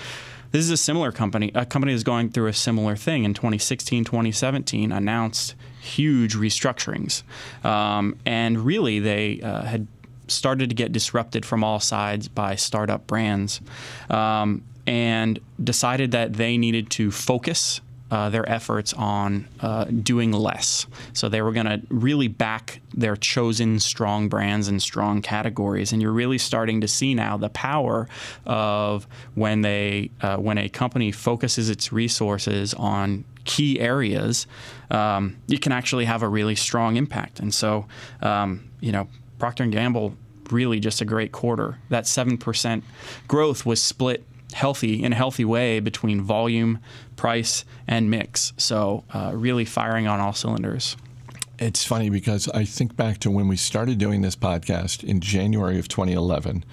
This 0.51 0.65
is 0.65 0.71
a 0.71 0.77
similar 0.77 1.13
company, 1.13 1.53
a 1.55 1.65
company 1.65 1.93
that's 1.93 2.03
going 2.03 2.31
through 2.31 2.47
a 2.47 2.53
similar 2.53 2.97
thing 2.97 3.23
in 3.23 3.33
2016, 3.33 4.03
2017, 4.03 4.91
announced 4.91 5.55
huge 5.79 6.35
restructurings, 6.35 7.23
um, 7.63 8.17
and 8.25 8.59
really 8.59 8.99
they 8.99 9.39
uh, 9.41 9.63
had 9.63 9.87
started 10.27 10.69
to 10.69 10.75
get 10.75 10.91
disrupted 10.91 11.45
from 11.45 11.63
all 11.63 11.79
sides 11.79 12.27
by 12.27 12.55
startup 12.55 13.07
brands. 13.07 13.61
Um, 14.09 14.63
and 14.89 15.39
decided 15.63 16.09
that 16.11 16.33
they 16.33 16.57
needed 16.57 16.89
to 16.89 17.11
focus 17.11 17.79
uh, 18.09 18.27
their 18.31 18.49
efforts 18.49 18.91
on 18.93 19.47
uh, 19.59 19.83
doing 19.83 20.31
less. 20.31 20.87
So 21.13 21.29
they 21.29 21.43
were 21.43 21.51
going 21.51 21.67
to 21.67 21.79
really 21.89 22.27
back 22.27 22.81
their 22.95 23.15
chosen 23.15 23.79
strong 23.79 24.29
brands 24.29 24.67
and 24.67 24.81
strong 24.81 25.21
categories. 25.21 25.93
And 25.93 26.01
you're 26.01 26.11
really 26.11 26.39
starting 26.39 26.81
to 26.81 26.87
see 26.87 27.13
now 27.13 27.37
the 27.37 27.49
power 27.49 28.07
of 28.47 29.07
when 29.35 29.61
they 29.61 30.09
uh, 30.21 30.37
when 30.37 30.57
a 30.57 30.69
company 30.69 31.11
focuses 31.11 31.69
its 31.69 31.93
resources 31.93 32.73
on 32.73 33.25
key 33.45 33.79
areas, 33.79 34.47
um, 34.89 35.37
you 35.45 35.59
can 35.59 35.71
actually 35.71 36.05
have 36.05 36.23
a 36.23 36.27
really 36.27 36.55
strong 36.55 36.95
impact. 36.95 37.39
And 37.39 37.53
so, 37.53 37.85
um, 38.23 38.63
you 38.79 38.91
know, 38.91 39.07
Procter 39.37 39.63
and 39.63 39.71
Gamble 39.71 40.15
really 40.51 40.79
just 40.79 40.99
a 40.99 41.05
great 41.05 41.31
quarter. 41.31 41.77
That 41.89 42.07
seven 42.07 42.39
percent 42.39 42.83
growth 43.27 43.67
was 43.67 43.79
split 43.79 44.23
healthy 44.53 45.03
in 45.03 45.13
a 45.13 45.15
healthy 45.15 45.45
way 45.45 45.79
between 45.79 46.21
volume, 46.21 46.79
price, 47.15 47.65
and 47.87 48.09
mix. 48.09 48.53
So 48.57 49.03
uh, 49.13 49.31
really 49.33 49.65
firing 49.65 50.07
on 50.07 50.19
all 50.19 50.33
cylinders. 50.33 50.97
It's 51.59 51.83
funny 51.83 52.09
because 52.09 52.47
I 52.49 52.63
think 52.63 52.95
back 52.95 53.17
to 53.19 53.31
when 53.31 53.47
we 53.47 53.57
started 53.57 53.97
doing 53.97 54.21
this 54.21 54.35
podcast 54.35 55.03
in 55.03 55.19
January 55.19 55.77
of 55.77 55.89
2011. 55.89 56.63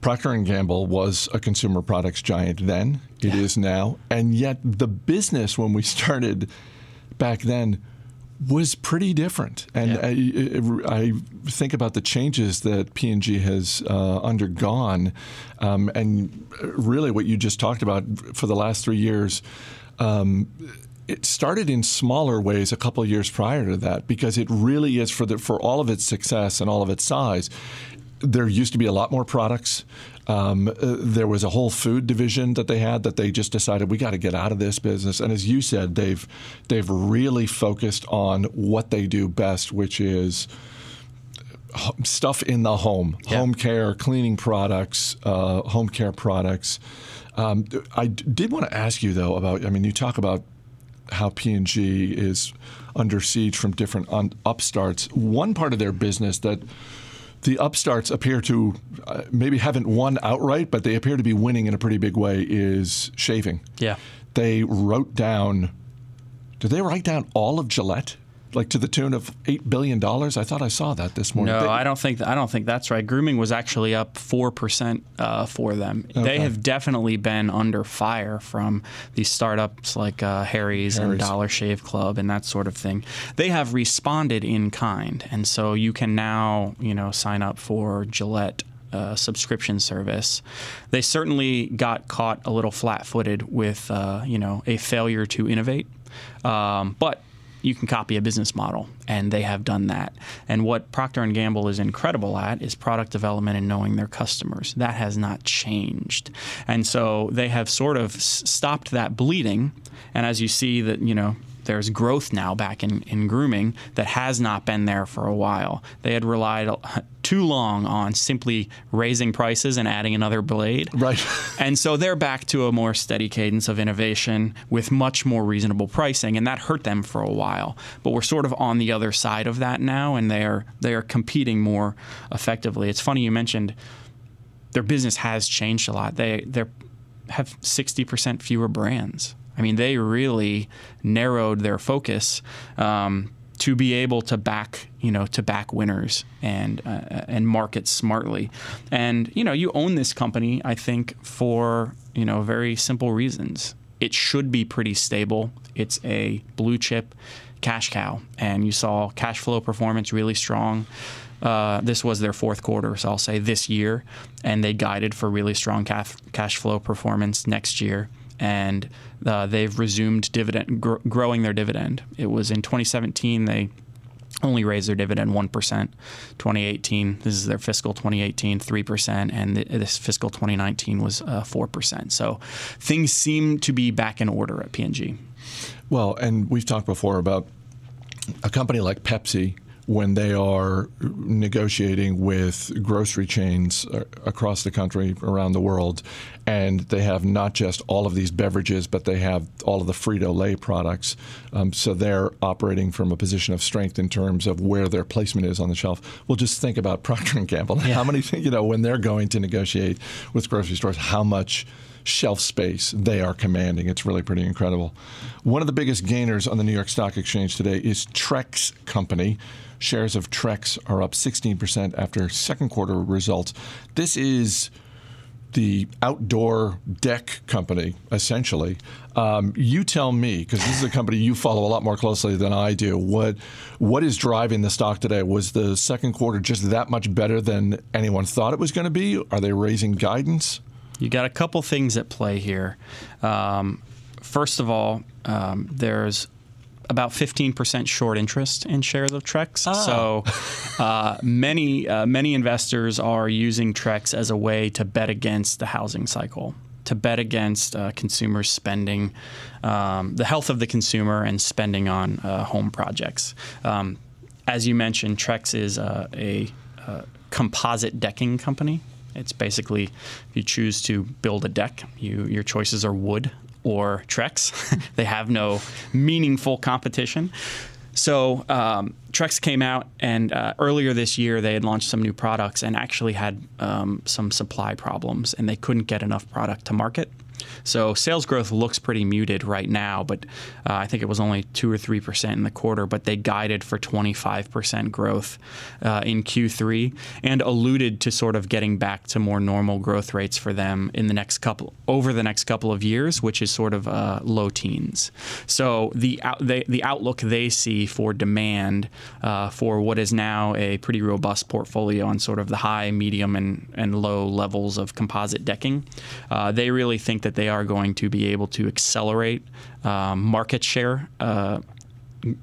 Procter 0.00 0.32
and 0.32 0.46
Gamble 0.46 0.86
was 0.86 1.28
a 1.32 1.40
consumer 1.40 1.82
products 1.82 2.22
giant 2.22 2.66
then. 2.66 3.00
It 3.20 3.34
yeah. 3.34 3.40
is 3.40 3.56
now, 3.56 3.98
and 4.10 4.34
yet 4.34 4.58
the 4.62 4.86
business 4.86 5.56
when 5.58 5.72
we 5.72 5.82
started 5.82 6.48
back 7.18 7.40
then 7.40 7.82
was 8.48 8.74
pretty 8.74 9.14
different. 9.14 9.66
And 9.74 9.92
yeah. 9.92 10.88
I, 10.88 11.00
I, 11.00 11.12
think 11.46 11.72
about 11.72 11.94
the 11.94 12.00
changes 12.00 12.60
that 12.60 12.94
P&G 12.94 13.38
has 13.38 13.82
uh, 13.88 14.20
undergone, 14.20 15.12
um, 15.60 15.90
and 15.94 16.46
really 16.60 17.10
what 17.10 17.26
you 17.26 17.36
just 17.36 17.60
talked 17.60 17.82
about 17.82 18.04
for 18.34 18.46
the 18.46 18.56
last 18.56 18.84
three 18.84 18.96
years. 18.96 19.42
Um, 19.98 20.48
it 21.06 21.24
started 21.26 21.68
in 21.68 21.82
smaller 21.82 22.40
ways 22.40 22.72
a 22.72 22.76
couple 22.76 23.02
of 23.02 23.08
years 23.08 23.30
prior 23.30 23.66
to 23.66 23.76
that 23.76 24.06
because 24.06 24.38
it 24.38 24.48
really 24.50 24.98
is 24.98 25.10
for 25.10 25.26
the, 25.26 25.38
for 25.38 25.60
all 25.60 25.80
of 25.80 25.90
its 25.90 26.04
success 26.04 26.60
and 26.60 26.68
all 26.68 26.82
of 26.82 26.90
its 26.90 27.04
size 27.04 27.50
there 28.24 28.48
used 28.48 28.72
to 28.72 28.78
be 28.78 28.86
a 28.86 28.92
lot 28.92 29.10
more 29.10 29.24
products. 29.24 29.84
Um, 30.26 30.68
uh, 30.68 30.74
there 30.80 31.26
was 31.26 31.44
a 31.44 31.50
whole 31.50 31.70
food 31.70 32.06
division 32.06 32.54
that 32.54 32.66
they 32.66 32.78
had 32.78 33.02
that 33.02 33.16
they 33.16 33.30
just 33.30 33.52
decided 33.52 33.90
we 33.90 33.98
got 33.98 34.12
to 34.12 34.18
get 34.18 34.34
out 34.34 34.52
of 34.52 34.58
this 34.58 34.78
business. 34.78 35.20
And 35.20 35.32
as 35.32 35.46
you 35.46 35.60
said, 35.60 35.94
they've 35.94 36.26
they've 36.68 36.88
really 36.88 37.46
focused 37.46 38.06
on 38.08 38.44
what 38.44 38.90
they 38.90 39.06
do 39.06 39.28
best, 39.28 39.72
which 39.72 40.00
is 40.00 40.48
stuff 42.04 42.42
in 42.42 42.62
the 42.62 42.78
home, 42.78 43.18
yeah. 43.26 43.38
home 43.38 43.54
care, 43.54 43.94
cleaning 43.94 44.36
products, 44.36 45.16
uh, 45.24 45.62
home 45.62 45.88
care 45.88 46.12
products. 46.12 46.80
Um, 47.36 47.66
I 47.96 48.06
did 48.06 48.52
want 48.52 48.66
to 48.66 48.74
ask 48.74 49.02
you 49.02 49.12
though 49.12 49.36
about. 49.36 49.64
I 49.66 49.70
mean, 49.70 49.84
you 49.84 49.92
talk 49.92 50.18
about 50.18 50.42
how 51.10 51.30
P&G 51.30 52.14
is 52.14 52.54
under 52.96 53.20
siege 53.20 53.56
from 53.56 53.72
different 53.72 54.08
upstarts. 54.46 55.06
One 55.12 55.52
part 55.52 55.72
of 55.72 55.78
their 55.78 55.92
business 55.92 56.38
that 56.40 56.60
the 57.44 57.56
upstarts 57.58 58.10
appear 58.10 58.40
to 58.42 58.74
uh, 59.06 59.22
maybe 59.30 59.58
haven't 59.58 59.86
won 59.86 60.18
outright, 60.22 60.70
but 60.70 60.82
they 60.84 60.94
appear 60.94 61.16
to 61.16 61.22
be 61.22 61.32
winning 61.32 61.66
in 61.66 61.74
a 61.74 61.78
pretty 61.78 61.98
big 61.98 62.16
way 62.16 62.42
is 62.42 63.10
shaving. 63.16 63.60
Yeah. 63.78 63.96
They 64.34 64.64
wrote 64.64 65.14
down. 65.14 65.70
Did 66.58 66.70
they 66.70 66.82
write 66.82 67.04
down 67.04 67.30
all 67.34 67.60
of 67.60 67.68
Gillette? 67.68 68.16
Like 68.54 68.68
to 68.70 68.78
the 68.78 68.88
tune 68.88 69.14
of 69.14 69.34
eight 69.46 69.68
billion 69.68 69.98
dollars. 69.98 70.36
I 70.36 70.44
thought 70.44 70.62
I 70.62 70.68
saw 70.68 70.94
that 70.94 71.14
this 71.14 71.34
morning. 71.34 71.54
No, 71.54 71.62
they, 71.62 71.68
I 71.68 71.84
don't 71.84 71.98
think 71.98 72.22
I 72.22 72.34
don't 72.34 72.50
think 72.50 72.66
that's 72.66 72.90
right. 72.90 73.06
Grooming 73.06 73.36
was 73.36 73.52
actually 73.52 73.94
up 73.94 74.16
four 74.18 74.50
percent 74.50 75.04
uh, 75.18 75.46
for 75.46 75.74
them. 75.74 76.06
Okay. 76.10 76.22
They 76.22 76.38
have 76.40 76.62
definitely 76.62 77.16
been 77.16 77.50
under 77.50 77.84
fire 77.84 78.40
from 78.40 78.82
these 79.14 79.30
startups 79.30 79.96
like 79.96 80.22
uh, 80.22 80.44
Harry's, 80.44 80.96
Harry's 80.96 81.10
and 81.10 81.20
Dollar 81.20 81.48
Shave 81.48 81.82
Club 81.82 82.18
and 82.18 82.30
that 82.30 82.44
sort 82.44 82.66
of 82.66 82.76
thing. 82.76 83.04
They 83.36 83.48
have 83.48 83.74
responded 83.74 84.44
in 84.44 84.70
kind, 84.70 85.26
and 85.30 85.46
so 85.46 85.74
you 85.74 85.92
can 85.92 86.14
now 86.14 86.74
you 86.78 86.94
know 86.94 87.10
sign 87.10 87.42
up 87.42 87.58
for 87.58 88.04
Gillette. 88.04 88.62
Uh, 88.92 89.16
subscription 89.16 89.80
service. 89.80 90.40
They 90.92 91.00
certainly 91.00 91.66
got 91.66 92.06
caught 92.06 92.42
a 92.44 92.52
little 92.52 92.70
flat-footed 92.70 93.52
with, 93.52 93.90
uh, 93.90 94.22
you 94.24 94.38
know, 94.38 94.62
a 94.68 94.76
failure 94.76 95.26
to 95.26 95.50
innovate. 95.50 95.88
Um, 96.44 96.94
but 97.00 97.20
you 97.64 97.74
can 97.74 97.86
copy 97.86 98.16
a 98.16 98.22
business 98.22 98.54
model 98.54 98.88
and 99.08 99.32
they 99.32 99.42
have 99.42 99.64
done 99.64 99.86
that. 99.86 100.12
And 100.48 100.64
what 100.64 100.92
procter 100.92 101.26
& 101.26 101.32
gamble 101.32 101.68
is 101.68 101.78
incredible 101.78 102.36
at 102.36 102.62
is 102.62 102.74
product 102.74 103.10
development 103.12 103.56
and 103.56 103.66
knowing 103.66 103.96
their 103.96 104.06
customers. 104.06 104.74
That 104.74 104.94
has 104.94 105.16
not 105.16 105.44
changed. 105.44 106.30
And 106.68 106.86
so 106.86 107.30
they 107.32 107.48
have 107.48 107.68
sort 107.70 107.96
of 107.96 108.12
stopped 108.12 108.90
that 108.90 109.16
bleeding. 109.16 109.72
And 110.12 110.26
as 110.26 110.40
you 110.40 110.48
see 110.48 110.80
that 110.82 111.00
you 111.00 111.14
know 111.14 111.36
there's 111.64 111.90
growth 111.90 112.32
now 112.32 112.54
back 112.54 112.82
in, 112.82 113.02
in 113.02 113.26
grooming 113.26 113.74
that 113.94 114.06
has 114.06 114.40
not 114.40 114.64
been 114.64 114.84
there 114.84 115.06
for 115.06 115.26
a 115.26 115.34
while. 115.34 115.82
They 116.02 116.14
had 116.14 116.24
relied 116.24 116.68
too 117.22 117.44
long 117.44 117.86
on 117.86 118.14
simply 118.14 118.68
raising 118.92 119.32
prices 119.32 119.76
and 119.76 119.88
adding 119.88 120.14
another 120.14 120.42
blade. 120.42 120.88
Right. 120.94 121.24
and 121.58 121.78
so 121.78 121.96
they're 121.96 122.16
back 122.16 122.44
to 122.46 122.66
a 122.66 122.72
more 122.72 122.94
steady 122.94 123.28
cadence 123.28 123.68
of 123.68 123.78
innovation 123.78 124.54
with 124.70 124.90
much 124.90 125.24
more 125.24 125.44
reasonable 125.44 125.88
pricing, 125.88 126.36
and 126.36 126.46
that 126.46 126.58
hurt 126.58 126.84
them 126.84 127.02
for 127.02 127.22
a 127.22 127.32
while. 127.32 127.76
But 128.02 128.10
we're 128.10 128.22
sort 128.22 128.44
of 128.44 128.54
on 128.58 128.78
the 128.78 128.92
other 128.92 129.12
side 129.12 129.46
of 129.46 129.58
that 129.58 129.80
now, 129.80 130.16
and 130.16 130.30
they 130.30 130.44
are 130.44 130.64
they 130.80 130.94
are 130.94 131.02
competing 131.02 131.60
more 131.60 131.96
effectively. 132.30 132.88
It's 132.90 133.00
funny 133.00 133.22
you 133.22 133.30
mentioned 133.30 133.74
their 134.72 134.82
business 134.82 135.16
has 135.16 135.48
changed 135.48 135.88
a 135.88 135.92
lot. 135.92 136.16
They 136.16 136.44
they 136.46 136.64
have 137.30 137.58
60% 137.60 138.42
fewer 138.42 138.68
brands. 138.68 139.34
I 139.56 139.62
mean, 139.62 139.76
they 139.76 139.96
really 139.96 140.68
narrowed 141.02 141.60
their 141.60 141.78
focus 141.78 142.42
um, 142.76 143.32
to 143.58 143.76
be 143.76 143.92
able 143.94 144.20
to 144.22 144.36
back, 144.36 144.88
you 145.00 145.10
know, 145.10 145.26
to 145.26 145.42
back 145.42 145.72
winners 145.72 146.24
and 146.42 146.82
uh, 146.84 147.24
and 147.28 147.46
market 147.46 147.86
smartly. 147.86 148.50
And 148.90 149.30
you 149.34 149.44
know, 149.44 149.52
you 149.52 149.70
own 149.74 149.94
this 149.94 150.12
company, 150.12 150.60
I 150.64 150.74
think, 150.74 151.14
for 151.24 151.94
you 152.14 152.24
know 152.24 152.42
very 152.42 152.76
simple 152.76 153.12
reasons. 153.12 153.74
It 154.00 154.12
should 154.12 154.50
be 154.50 154.64
pretty 154.64 154.94
stable. 154.94 155.50
It's 155.74 156.00
a 156.04 156.42
blue 156.56 156.78
chip 156.78 157.14
cash 157.60 157.90
cow, 157.90 158.20
and 158.38 158.64
you 158.64 158.72
saw 158.72 159.10
cash 159.10 159.38
flow 159.38 159.60
performance 159.60 160.12
really 160.12 160.34
strong. 160.34 160.86
Uh, 161.40 161.80
this 161.82 162.02
was 162.02 162.20
their 162.20 162.32
fourth 162.32 162.62
quarter, 162.62 162.96
so 162.96 163.10
I'll 163.10 163.18
say 163.18 163.38
this 163.38 163.68
year, 163.68 164.04
and 164.42 164.64
they 164.64 164.72
guided 164.72 165.14
for 165.14 165.28
really 165.28 165.52
strong 165.54 165.84
cash, 165.84 166.14
cash 166.32 166.56
flow 166.56 166.78
performance 166.78 167.46
next 167.46 167.80
year 167.80 168.08
and 168.38 168.88
uh, 169.26 169.46
they've 169.46 169.78
resumed 169.78 170.30
dividend 170.32 170.80
gr- 170.80 170.96
growing 171.08 171.42
their 171.42 171.52
dividend. 171.52 172.02
It 172.16 172.26
was 172.26 172.50
in 172.50 172.62
2017 172.62 173.44
they 173.44 173.70
only 174.42 174.64
raised 174.64 174.88
their 174.88 174.96
dividend 174.96 175.30
1%. 175.30 175.50
2018, 175.50 177.18
this 177.20 177.34
is 177.34 177.46
their 177.46 177.58
fiscal 177.58 177.94
2018, 177.94 178.58
3%, 178.58 179.32
and 179.32 179.54
th- 179.56 179.68
this 179.68 179.96
fiscal 179.96 180.28
2019 180.28 181.00
was 181.00 181.22
uh, 181.22 181.42
4%. 181.42 182.12
So 182.12 182.40
things 182.78 183.12
seem 183.12 183.58
to 183.60 183.72
be 183.72 183.90
back 183.90 184.20
in 184.20 184.28
order 184.28 184.60
at 184.60 184.72
P&G. 184.72 185.16
Well, 185.88 186.14
and 186.16 186.50
we've 186.50 186.66
talked 186.66 186.86
before 186.86 187.18
about 187.18 187.46
a 188.42 188.50
company 188.50 188.80
like 188.80 189.02
Pepsi 189.02 189.56
when 189.86 190.14
they 190.14 190.32
are 190.32 190.88
negotiating 191.00 192.20
with 192.20 192.82
grocery 192.82 193.26
chains 193.26 193.84
uh, 193.86 194.04
across 194.24 194.62
the 194.62 194.70
country, 194.70 195.14
around 195.22 195.52
the 195.52 195.60
world, 195.60 196.02
and 196.46 196.80
they 196.80 197.02
have 197.02 197.24
not 197.24 197.54
just 197.54 197.82
all 197.86 198.06
of 198.06 198.14
these 198.14 198.30
beverages, 198.30 198.86
but 198.86 199.04
they 199.04 199.18
have 199.18 199.46
all 199.64 199.80
of 199.80 199.86
the 199.86 199.92
Frito 199.92 200.34
Lay 200.34 200.56
products. 200.56 201.16
Um, 201.52 201.72
so 201.72 201.94
they're 201.94 202.30
operating 202.42 202.92
from 202.92 203.12
a 203.12 203.16
position 203.16 203.54
of 203.54 203.62
strength 203.62 203.98
in 203.98 204.08
terms 204.08 204.46
of 204.46 204.60
where 204.60 204.88
their 204.88 205.04
placement 205.04 205.46
is 205.46 205.60
on 205.60 205.68
the 205.68 205.74
shelf. 205.74 206.22
Well, 206.26 206.36
just 206.36 206.60
think 206.60 206.76
about 206.76 207.02
Procter 207.04 207.38
and 207.38 207.48
Gamble. 207.48 207.76
Yeah. 207.78 207.94
How 207.94 208.04
many, 208.04 208.20
you 208.32 208.50
know, 208.50 208.64
when 208.64 208.82
they're 208.82 208.98
going 208.98 209.28
to 209.30 209.40
negotiate 209.40 209.98
with 210.32 210.48
grocery 210.48 210.76
stores, 210.76 210.96
how 210.96 211.24
much 211.24 211.66
shelf 212.04 212.40
space 212.40 212.92
they 212.96 213.20
are 213.20 213.34
commanding. 213.34 213.88
It's 213.88 214.06
really 214.06 214.22
pretty 214.22 214.42
incredible. 214.42 214.94
One 215.42 215.62
of 215.62 215.66
the 215.66 215.72
biggest 215.72 216.06
gainers 216.06 216.46
on 216.46 216.58
the 216.58 216.64
New 216.64 216.72
York 216.72 216.88
Stock 216.88 217.16
Exchange 217.16 217.56
today 217.56 217.78
is 217.78 218.06
Trex 218.06 218.72
Company. 218.84 219.38
Shares 219.78 220.16
of 220.16 220.30
Trex 220.30 220.78
are 220.86 221.02
up 221.02 221.12
16% 221.12 221.94
after 221.98 222.28
second 222.28 222.70
quarter 222.70 223.00
results. 223.00 223.52
This 223.94 224.16
is 224.16 224.70
the 225.54 225.86
outdoor 226.02 226.80
deck 227.00 227.40
company, 227.46 227.94
essentially. 228.12 228.76
Um, 229.16 229.52
you 229.56 229.84
tell 229.84 230.12
me, 230.12 230.38
because 230.38 230.60
this 230.60 230.78
is 230.78 230.84
a 230.84 230.90
company 230.90 231.16
you 231.16 231.34
follow 231.34 231.64
a 231.64 231.68
lot 231.68 231.82
more 231.82 231.96
closely 231.96 232.36
than 232.36 232.52
I 232.52 232.74
do. 232.74 232.98
What 232.98 233.38
what 233.78 234.02
is 234.02 234.16
driving 234.16 234.62
the 234.62 234.70
stock 234.70 234.98
today? 234.98 235.22
Was 235.22 235.52
the 235.52 235.76
second 235.76 236.14
quarter 236.14 236.40
just 236.40 236.70
that 236.70 236.90
much 236.90 237.14
better 237.14 237.40
than 237.40 237.80
anyone 237.94 238.24
thought 238.24 238.52
it 238.52 238.58
was 238.58 238.72
going 238.72 238.84
to 238.84 238.90
be? 238.90 239.22
Are 239.30 239.40
they 239.40 239.52
raising 239.52 239.92
guidance? 239.92 240.60
You 240.98 241.08
got 241.08 241.24
a 241.24 241.30
couple 241.30 241.60
things 241.62 241.96
at 241.96 242.08
play 242.08 242.38
here. 242.38 242.76
Um, 243.22 243.82
first 244.22 244.60
of 244.60 244.70
all, 244.70 245.02
um, 245.24 245.68
there's 245.70 246.28
about 246.90 247.10
15% 247.10 247.88
short 247.88 248.18
interest 248.18 248.66
in 248.66 248.82
shares 248.82 249.12
of 249.12 249.24
Trex. 249.24 249.64
Oh. 249.66 250.24
So 250.78 250.82
uh, 250.84 251.18
many 251.22 251.88
uh, 251.88 252.06
many 252.06 252.34
investors 252.34 252.98
are 253.00 253.28
using 253.28 253.72
Trex 253.72 254.14
as 254.14 254.30
a 254.30 254.36
way 254.36 254.70
to 254.70 254.84
bet 254.84 255.10
against 255.10 255.58
the 255.58 255.66
housing 255.66 256.06
cycle, 256.06 256.54
to 256.84 256.94
bet 256.94 257.18
against 257.18 257.74
uh, 257.74 257.92
consumers 257.96 258.50
spending, 258.50 259.12
um, 259.62 260.16
the 260.16 260.24
health 260.24 260.50
of 260.50 260.58
the 260.58 260.66
consumer 260.66 261.22
and 261.22 261.40
spending 261.40 261.88
on 261.88 262.18
uh, 262.20 262.44
home 262.44 262.70
projects. 262.70 263.34
Um, 263.64 263.98
as 264.46 264.66
you 264.66 264.74
mentioned, 264.74 265.16
Trex 265.16 265.54
is 265.54 265.78
uh, 265.78 266.08
a, 266.12 266.50
a 266.78 266.90
uh, 266.90 267.02
composite 267.30 267.98
decking 267.98 268.36
company. 268.36 268.80
It's 269.14 269.32
basically 269.32 269.84
if 269.84 270.30
you 270.34 270.42
choose 270.42 270.82
to 270.82 271.02
build 271.02 271.44
a 271.44 271.48
deck, 271.48 271.84
you, 271.98 272.24
your 272.24 272.42
choices 272.42 272.84
are 272.84 272.92
wood 272.92 273.30
or 273.62 274.04
Trex. 274.06 274.52
they 274.96 275.04
have 275.04 275.30
no 275.30 275.60
meaningful 275.92 276.58
competition. 276.58 277.32
So 277.94 278.44
um, 278.48 278.94
Trex 279.14 279.40
came 279.40 279.62
out, 279.62 279.86
and 280.00 280.32
uh, 280.32 280.54
earlier 280.58 280.92
this 280.92 281.16
year 281.16 281.40
they 281.40 281.54
had 281.54 281.64
launched 281.64 281.88
some 281.88 282.02
new 282.02 282.12
products 282.12 282.62
and 282.62 282.76
actually 282.76 283.12
had 283.12 283.42
um, 283.60 284.02
some 284.04 284.30
supply 284.30 284.74
problems, 284.74 285.34
and 285.34 285.48
they 285.48 285.56
couldn't 285.56 285.84
get 285.84 286.02
enough 286.02 286.28
product 286.30 286.64
to 286.66 286.72
market. 286.72 287.10
So 287.64 287.94
sales 287.94 288.26
growth 288.26 288.50
looks 288.52 288.78
pretty 288.78 289.04
muted 289.04 289.44
right 289.44 289.68
now, 289.68 290.04
but 290.04 290.24
uh, 290.68 290.74
I 290.74 290.86
think 290.86 291.02
it 291.02 291.06
was 291.06 291.20
only 291.20 291.44
two 291.44 291.70
or 291.70 291.78
three 291.78 292.00
percent 292.00 292.36
in 292.36 292.42
the 292.42 292.50
quarter. 292.50 292.86
But 292.86 293.04
they 293.04 293.16
guided 293.16 293.64
for 293.64 293.78
25 293.78 294.50
percent 294.50 294.92
growth 294.92 295.38
uh, 295.82 296.02
in 296.04 296.22
Q3 296.22 296.96
and 297.22 297.42
alluded 297.42 298.00
to 298.02 298.10
sort 298.10 298.36
of 298.36 298.48
getting 298.48 298.78
back 298.78 299.06
to 299.08 299.18
more 299.18 299.40
normal 299.40 299.78
growth 299.78 300.14
rates 300.14 300.36
for 300.36 300.52
them 300.52 300.90
in 300.94 301.06
the 301.06 301.14
next 301.14 301.38
couple 301.38 301.72
over 301.88 302.12
the 302.12 302.22
next 302.22 302.44
couple 302.44 302.72
of 302.72 302.82
years, 302.82 303.22
which 303.22 303.42
is 303.42 303.50
sort 303.50 303.74
of 303.74 303.88
uh, 303.88 304.20
low 304.22 304.50
teens. 304.50 305.12
So 305.46 305.92
the 305.94 306.22
out, 306.22 306.38
they, 306.40 306.64
the 306.68 306.84
outlook 306.84 307.20
they 307.20 307.48
see 307.48 307.86
for 307.86 308.12
demand 308.12 308.88
uh, 309.22 309.50
for 309.50 309.80
what 309.80 309.98
is 309.98 310.12
now 310.12 310.54
a 310.56 310.78
pretty 310.78 311.02
robust 311.02 311.48
portfolio 311.48 312.06
on 312.06 312.18
sort 312.18 312.38
of 312.38 312.48
the 312.48 312.56
high, 312.56 312.90
medium, 312.90 313.36
and 313.36 313.72
and 313.74 313.94
low 313.94 314.26
levels 314.26 314.78
of 314.78 314.94
composite 314.94 315.44
decking, 315.44 315.84
uh, 316.30 316.52
they 316.52 316.70
really 316.70 316.98
think 316.98 317.22
that 317.22 317.34
they 317.34 317.48
are 317.48 317.64
going 317.64 317.94
to 317.94 318.08
be 318.08 318.26
able 318.26 318.46
to 318.46 318.66
accelerate 318.66 319.42
um, 319.84 320.22
market 320.22 320.62
share, 320.64 321.08
uh, 321.20 321.60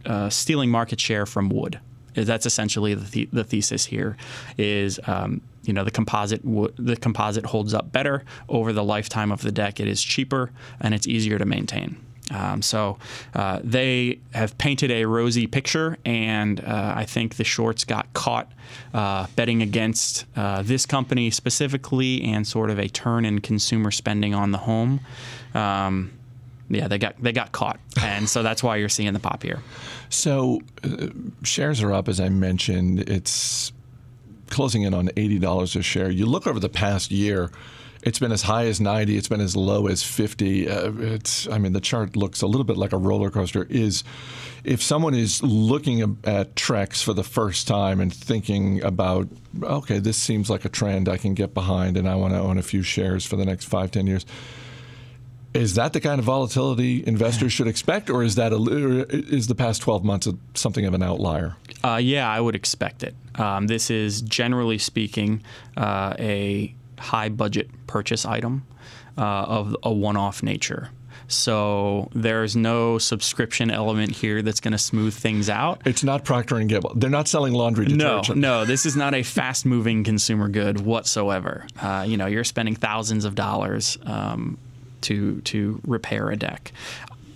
uh, 0.05 0.29
stealing 0.29 0.69
market 0.69 0.99
share 0.99 1.25
from 1.25 1.49
wood. 1.49 1.79
That's 2.13 2.45
essentially 2.45 2.93
the, 2.93 3.09
the, 3.09 3.29
the 3.31 3.43
thesis 3.43 3.85
here. 3.85 4.17
Is 4.57 4.99
um, 5.07 5.41
you 5.63 5.73
know 5.73 5.83
the 5.83 5.91
composite 5.91 6.41
the 6.43 6.97
composite 6.97 7.45
holds 7.45 7.73
up 7.73 7.91
better 7.91 8.23
over 8.49 8.73
the 8.73 8.83
lifetime 8.83 9.31
of 9.31 9.41
the 9.41 9.51
deck. 9.51 9.79
It 9.79 9.87
is 9.87 10.01
cheaper 10.01 10.51
and 10.79 10.93
it's 10.93 11.07
easier 11.07 11.37
to 11.37 11.45
maintain. 11.45 11.97
Um, 12.31 12.61
so 12.61 12.97
uh, 13.35 13.59
they 13.63 14.19
have 14.33 14.57
painted 14.57 14.91
a 14.91 15.05
rosy 15.05 15.47
picture, 15.47 15.97
and 16.05 16.59
uh, 16.61 16.93
I 16.95 17.05
think 17.05 17.35
the 17.35 17.43
shorts 17.43 17.83
got 17.83 18.11
caught 18.13 18.51
uh, 18.93 19.27
betting 19.35 19.61
against 19.61 20.25
uh, 20.35 20.61
this 20.61 20.85
company 20.85 21.29
specifically 21.29 22.23
and 22.23 22.47
sort 22.47 22.69
of 22.69 22.79
a 22.79 22.87
turn 22.87 23.25
in 23.25 23.39
consumer 23.39 23.91
spending 23.91 24.33
on 24.33 24.51
the 24.51 24.59
home. 24.59 25.01
Um, 25.53 26.11
yeah, 26.69 26.87
they 26.87 26.97
got 26.97 27.21
they 27.21 27.33
got 27.33 27.51
caught, 27.51 27.79
and 28.01 28.29
so 28.29 28.43
that's 28.43 28.63
why 28.63 28.77
you're 28.77 28.89
seeing 28.89 29.13
the 29.13 29.19
pop 29.19 29.43
here. 29.43 29.59
So 30.09 30.61
uh, 30.83 31.07
shares 31.43 31.81
are 31.81 31.93
up, 31.93 32.07
as 32.07 32.19
I 32.19 32.29
mentioned. 32.29 33.09
It's 33.09 33.73
closing 34.49 34.83
in 34.83 34.93
on 34.93 35.09
eighty 35.17 35.39
dollars 35.39 35.75
a 35.75 35.81
share. 35.81 36.09
You 36.09 36.25
look 36.25 36.47
over 36.47 36.59
the 36.59 36.69
past 36.69 37.11
year 37.11 37.51
it's 38.03 38.19
been 38.19 38.31
as 38.31 38.41
high 38.41 38.65
as 38.65 38.81
90. 38.81 39.17
It's 39.17 39.27
been 39.27 39.41
as 39.41 39.55
low 39.55 39.87
as 39.87 40.03
50. 40.03 40.69
Uh, 40.69 40.91
it's, 40.97 41.47
I 41.47 41.57
mean, 41.57 41.73
the 41.73 41.81
chart 41.81 42.15
looks 42.15 42.41
a 42.41 42.47
little 42.47 42.63
bit 42.63 42.77
like 42.77 42.93
a 42.93 42.97
roller 42.97 43.29
coaster. 43.29 43.67
Is 43.69 44.03
if 44.63 44.81
someone 44.81 45.13
is 45.13 45.41
looking 45.43 46.01
at 46.23 46.55
Trex 46.55 47.03
for 47.03 47.13
the 47.13 47.23
first 47.23 47.67
time 47.67 47.99
and 47.99 48.13
thinking 48.13 48.83
about, 48.83 49.27
okay, 49.61 49.99
this 49.99 50.17
seems 50.17 50.49
like 50.49 50.65
a 50.65 50.69
trend 50.69 51.09
I 51.09 51.17
can 51.17 51.33
get 51.33 51.53
behind, 51.53 51.97
and 51.97 52.07
I 52.07 52.15
want 52.15 52.33
to 52.33 52.39
own 52.39 52.57
a 52.57 52.63
few 52.63 52.81
shares 52.81 53.25
for 53.25 53.35
the 53.35 53.45
next 53.45 53.65
five, 53.65 53.91
ten 53.91 54.07
years. 54.07 54.25
Is 55.53 55.75
that 55.75 55.91
the 55.91 55.99
kind 55.99 56.17
of 56.17 56.25
volatility 56.25 57.05
investors 57.05 57.51
should 57.51 57.67
expect, 57.67 58.09
or 58.09 58.23
is 58.23 58.35
that 58.35 58.53
a, 58.53 58.57
is 59.09 59.47
the 59.47 59.55
past 59.55 59.81
12 59.81 60.03
months 60.03 60.27
something 60.53 60.85
of 60.85 60.93
an 60.93 61.03
outlier? 61.03 61.57
Uh, 61.83 61.99
yeah, 62.01 62.29
I 62.29 62.39
would 62.39 62.55
expect 62.55 63.03
it. 63.03 63.15
Um, 63.35 63.67
this 63.67 63.89
is 63.89 64.21
generally 64.21 64.77
speaking 64.77 65.43
uh, 65.75 66.13
a 66.17 66.73
high 67.01 67.29
budget 67.29 67.69
purchase 67.87 68.25
item 68.25 68.65
uh, 69.17 69.21
of 69.21 69.75
a 69.83 69.91
one 69.91 70.17
off 70.17 70.41
nature. 70.43 70.89
So 71.27 72.09
there's 72.13 72.57
no 72.57 72.97
subscription 72.97 73.71
element 73.71 74.11
here 74.11 74.41
that's 74.41 74.59
going 74.59 74.73
to 74.73 74.77
smooth 74.77 75.13
things 75.13 75.49
out. 75.49 75.81
It's 75.85 76.03
not 76.03 76.25
Procter 76.25 76.57
and 76.57 76.67
Gamble. 76.69 76.91
They're 76.95 77.09
not 77.09 77.29
selling 77.29 77.53
laundry 77.53 77.85
detergent. 77.85 78.37
No, 78.37 78.59
no, 78.59 78.65
this 78.65 78.85
is 78.85 78.97
not 78.97 79.13
a 79.13 79.23
fast-moving 79.23 80.03
consumer 80.03 80.49
good 80.49 80.81
whatsoever. 80.81 81.65
Uh, 81.81 82.05
you 82.05 82.17
know, 82.17 82.25
you're 82.25 82.43
spending 82.43 82.75
thousands 82.75 83.23
of 83.23 83.35
dollars 83.35 83.97
um, 84.03 84.57
to 85.01 85.39
to 85.41 85.79
repair 85.85 86.29
a 86.31 86.35
deck. 86.35 86.73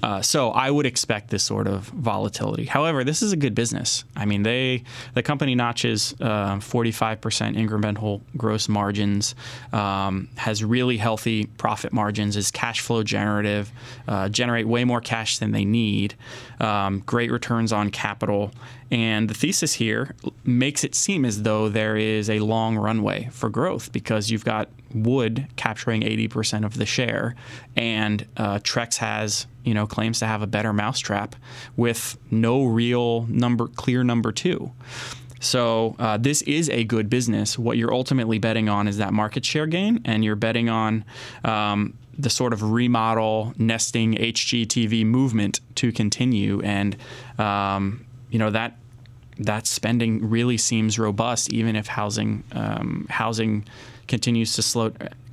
Uh, 0.03 0.21
so 0.21 0.51
I 0.51 0.69
would 0.69 0.85
expect 0.85 1.29
this 1.29 1.43
sort 1.43 1.67
of 1.67 1.85
volatility. 1.87 2.65
However, 2.65 3.03
this 3.03 3.21
is 3.21 3.31
a 3.31 3.37
good 3.37 3.55
business. 3.55 4.03
I 4.15 4.25
mean, 4.25 4.43
they 4.43 4.83
the 5.13 5.23
company 5.23 5.55
notches 5.55 6.13
uh, 6.21 6.57
45% 6.57 7.19
incremental 7.57 8.21
gross 8.37 8.69
margins, 8.69 9.35
um, 9.73 10.29
has 10.35 10.63
really 10.63 10.97
healthy 10.97 11.45
profit 11.45 11.93
margins, 11.93 12.35
is 12.35 12.51
cash 12.51 12.81
flow 12.81 13.03
generative, 13.03 13.71
uh, 14.07 14.29
generate 14.29 14.67
way 14.67 14.83
more 14.83 15.01
cash 15.01 15.39
than 15.39 15.51
they 15.51 15.65
need, 15.65 16.15
um, 16.59 16.99
great 17.05 17.31
returns 17.31 17.73
on 17.73 17.89
capital, 17.89 18.51
and 18.91 19.29
the 19.29 19.33
thesis 19.33 19.73
here 19.73 20.15
makes 20.43 20.83
it 20.83 20.93
seem 20.93 21.25
as 21.25 21.43
though 21.43 21.69
there 21.69 21.97
is 21.97 22.29
a 22.29 22.39
long 22.39 22.77
runway 22.77 23.29
for 23.31 23.49
growth 23.49 23.91
because 23.91 24.29
you've 24.29 24.45
got 24.45 24.69
Wood 24.95 25.47
capturing 25.57 26.01
80% 26.01 26.65
of 26.65 26.77
the 26.77 26.85
share, 26.85 27.35
and 27.75 28.25
uh, 28.37 28.59
Trex 28.59 28.97
has 28.97 29.47
you 29.63 29.73
know 29.73 29.85
claims 29.85 30.19
to 30.19 30.25
have 30.25 30.41
a 30.41 30.47
better 30.47 30.71
mousetrap 30.71 31.35
with 31.75 32.17
no 32.31 32.63
real 32.63 33.23
number 33.23 33.67
clear 33.67 34.03
number 34.03 34.31
two. 34.31 34.71
So 35.39 35.95
uh, 35.99 36.17
this 36.17 36.41
is 36.43 36.69
a 36.69 36.85
good 36.85 37.09
business. 37.09 37.59
What 37.59 37.77
you're 37.77 37.93
ultimately 37.93 38.39
betting 38.39 38.69
on 38.69 38.87
is 38.87 38.97
that 38.97 39.13
market 39.13 39.45
share 39.45 39.67
gain, 39.67 40.01
and 40.05 40.23
you're 40.23 40.35
betting 40.35 40.69
on 40.69 41.05
um, 41.43 41.97
the 42.17 42.29
sort 42.29 42.53
of 42.53 42.63
remodel, 42.63 43.53
nesting, 43.57 44.15
HGTV 44.15 45.05
movement 45.05 45.59
to 45.75 45.91
continue. 45.91 46.61
And 46.61 46.95
um, 47.37 48.05
you 48.29 48.39
know 48.39 48.49
that 48.51 48.77
that 49.39 49.67
spending 49.67 50.29
really 50.29 50.57
seems 50.57 50.97
robust, 50.97 51.51
even 51.51 51.75
if 51.75 51.87
housing 51.87 52.43
um, 52.53 53.05
housing 53.09 53.65
continues 54.07 54.53
to 54.55 54.61
slow 54.61 54.91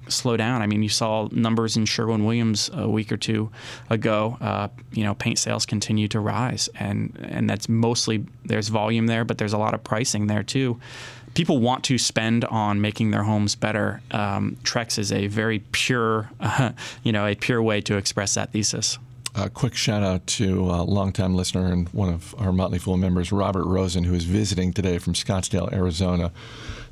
slow 0.09 0.37
down. 0.37 0.63
I 0.63 0.67
mean, 0.67 0.83
you 0.83 0.89
saw 0.89 1.29
numbers 1.31 1.77
in 1.77 1.87
Sherwin 1.87 2.25
Williams 2.25 2.71
a 2.73 2.89
week 2.89 3.13
or 3.13 3.17
two 3.17 3.51
ago. 3.91 4.37
Uh, 4.41 4.69
you 4.93 5.05
know, 5.05 5.15
paint 5.15 5.39
sales 5.39 5.67
continue 5.67 6.09
to 6.09 6.21
rise, 6.21 6.69
and 6.79 7.17
and 7.23 7.49
that's 7.49 7.69
mostly 7.69 8.25
there's 8.45 8.69
volume 8.69 9.07
there, 9.07 9.25
but 9.25 9.39
there's 9.39 9.53
a 9.53 9.59
lot 9.59 9.75
of 9.75 9.83
pricing 9.83 10.27
there 10.27 10.43
too. 10.43 10.81
People 11.35 11.59
want 11.59 11.85
to 11.85 11.97
spend 11.97 12.45
on 12.45 12.83
making 12.83 13.11
their 13.11 13.23
homes 13.23 13.55
better. 13.55 14.03
Um, 14.11 14.59
Trex 14.65 14.99
is 14.99 15.11
a 15.11 15.29
very 15.29 15.61
pure, 15.73 16.31
uh, 16.41 16.73
you 17.03 17.13
know, 17.13 17.27
a 17.27 17.35
pure 17.35 17.63
way 17.63 17.81
to 17.83 17.97
express 17.97 18.35
that 18.35 18.53
thesis. 18.53 18.99
A 19.35 19.49
quick 19.49 19.75
shout 19.75 20.03
out 20.03 20.27
to 20.27 20.71
a 20.71 20.83
longtime 20.83 21.35
listener 21.35 21.67
and 21.73 21.89
one 21.89 22.13
of 22.13 22.35
our 22.39 22.53
Motley 22.53 22.79
Fool 22.79 22.99
members, 22.99 23.33
Robert 23.33 23.65
Rosen, 23.65 24.05
who 24.05 24.15
is 24.15 24.25
visiting 24.25 24.75
today 24.75 24.99
from 24.99 25.15
Scottsdale, 25.15 25.73
Arizona. 25.73 26.33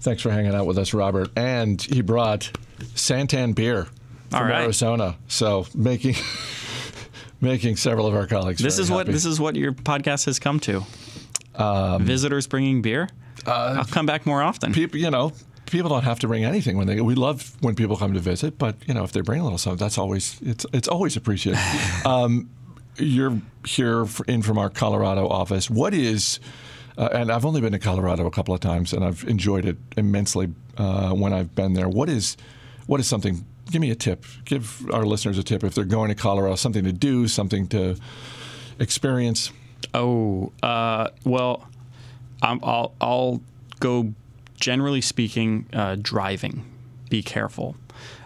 Thanks 0.01 0.23
for 0.23 0.31
hanging 0.31 0.55
out 0.55 0.65
with 0.65 0.79
us, 0.79 0.95
Robert. 0.95 1.29
And 1.37 1.83
he 1.83 2.01
brought 2.01 2.51
Santan 2.95 3.55
beer 3.55 3.89
from 4.31 4.49
right. 4.49 4.63
Arizona. 4.63 5.17
So 5.29 5.67
making 5.75 6.15
making 7.43 7.77
several 7.77 8.07
of 8.07 8.15
our 8.15 8.27
colleagues. 8.27 8.63
This 8.63 8.79
is 8.79 8.89
happy. 8.89 8.97
what 8.97 9.07
this 9.09 9.27
is 9.27 9.39
what 9.39 9.55
your 9.57 9.73
podcast 9.73 10.25
has 10.25 10.39
come 10.39 10.61
to. 10.61 10.83
Um, 11.57 12.05
Visitors 12.05 12.47
bringing 12.47 12.81
beer. 12.81 13.11
Uh, 13.47 13.77
I'll 13.79 13.85
come 13.85 14.07
back 14.07 14.25
more 14.25 14.43
often. 14.43 14.73
People, 14.73 14.99
you 14.99 15.11
know, 15.11 15.33
people 15.71 15.89
don't 15.89 16.05
have 16.05 16.19
to 16.21 16.29
bring 16.29 16.45
anything 16.45 16.77
when 16.77 16.87
they. 16.87 17.01
We 17.01 17.15
love 17.15 17.57
when 17.61 17.75
people 17.75 17.97
come 17.97 18.15
to 18.15 18.21
visit, 18.21 18.59
but 18.59 18.77
you 18.87 18.95
know, 18.95 19.05
if 19.05 19.13
they 19.13 19.21
bring 19.21 19.41
a 19.41 19.45
little 19.45 19.59
something, 19.59 19.79
that's 19.79 19.99
always 19.99 20.39
it's 20.43 20.67
it's 20.73 20.89
always 20.89 21.17
appreciated. 21.17 21.61
um, 22.05 22.51
you're 22.97 23.41
here 23.67 24.07
in 24.29 24.43
from 24.43 24.59
our 24.59 24.69
Colorado 24.69 25.29
office. 25.29 25.71
What 25.71 25.95
is 25.95 26.41
uh, 26.99 27.09
and 27.13 27.33
I've 27.33 27.47
only 27.47 27.61
been 27.61 27.73
to 27.73 27.79
Colorado 27.79 28.27
a 28.27 28.31
couple 28.31 28.53
of 28.53 28.61
times, 28.61 28.93
and 28.93 29.05
I've 29.05 29.25
enjoyed 29.25 29.65
it 29.65 29.79
immensely 29.97 30.53
uh, 30.77 31.13
when 31.13 31.33
I've 31.33 31.55
been 31.55 31.73
there. 31.73 31.89
What 31.89 32.09
is 32.09 32.37
what 32.87 33.01
is 33.01 33.07
something? 33.07 33.47
Give 33.71 33.81
me 33.81 33.91
a 33.91 33.95
tip. 33.95 34.25
Give 34.45 34.91
our 34.91 35.07
listeners 35.07 35.39
a 35.39 35.43
tip 35.43 35.65
if 35.65 35.75
they're 35.75 35.85
going 35.85 36.09
to 36.09 36.15
Colorado. 36.15 36.57
Something 36.57 36.85
to 36.85 36.93
do, 36.93 37.29
something 37.29 37.69
to 37.69 37.97
experience. 38.79 39.53
Oh, 39.95 40.53
uh, 40.63 41.09
well, 41.25 41.67
i 42.43 42.53
will 42.53 42.95
I'll 43.01 43.41
go 43.79 44.13
generally 44.61 45.01
speaking, 45.01 45.67
uh, 45.73 45.97
driving. 46.01 46.65
Be 47.09 47.23
careful. 47.23 47.77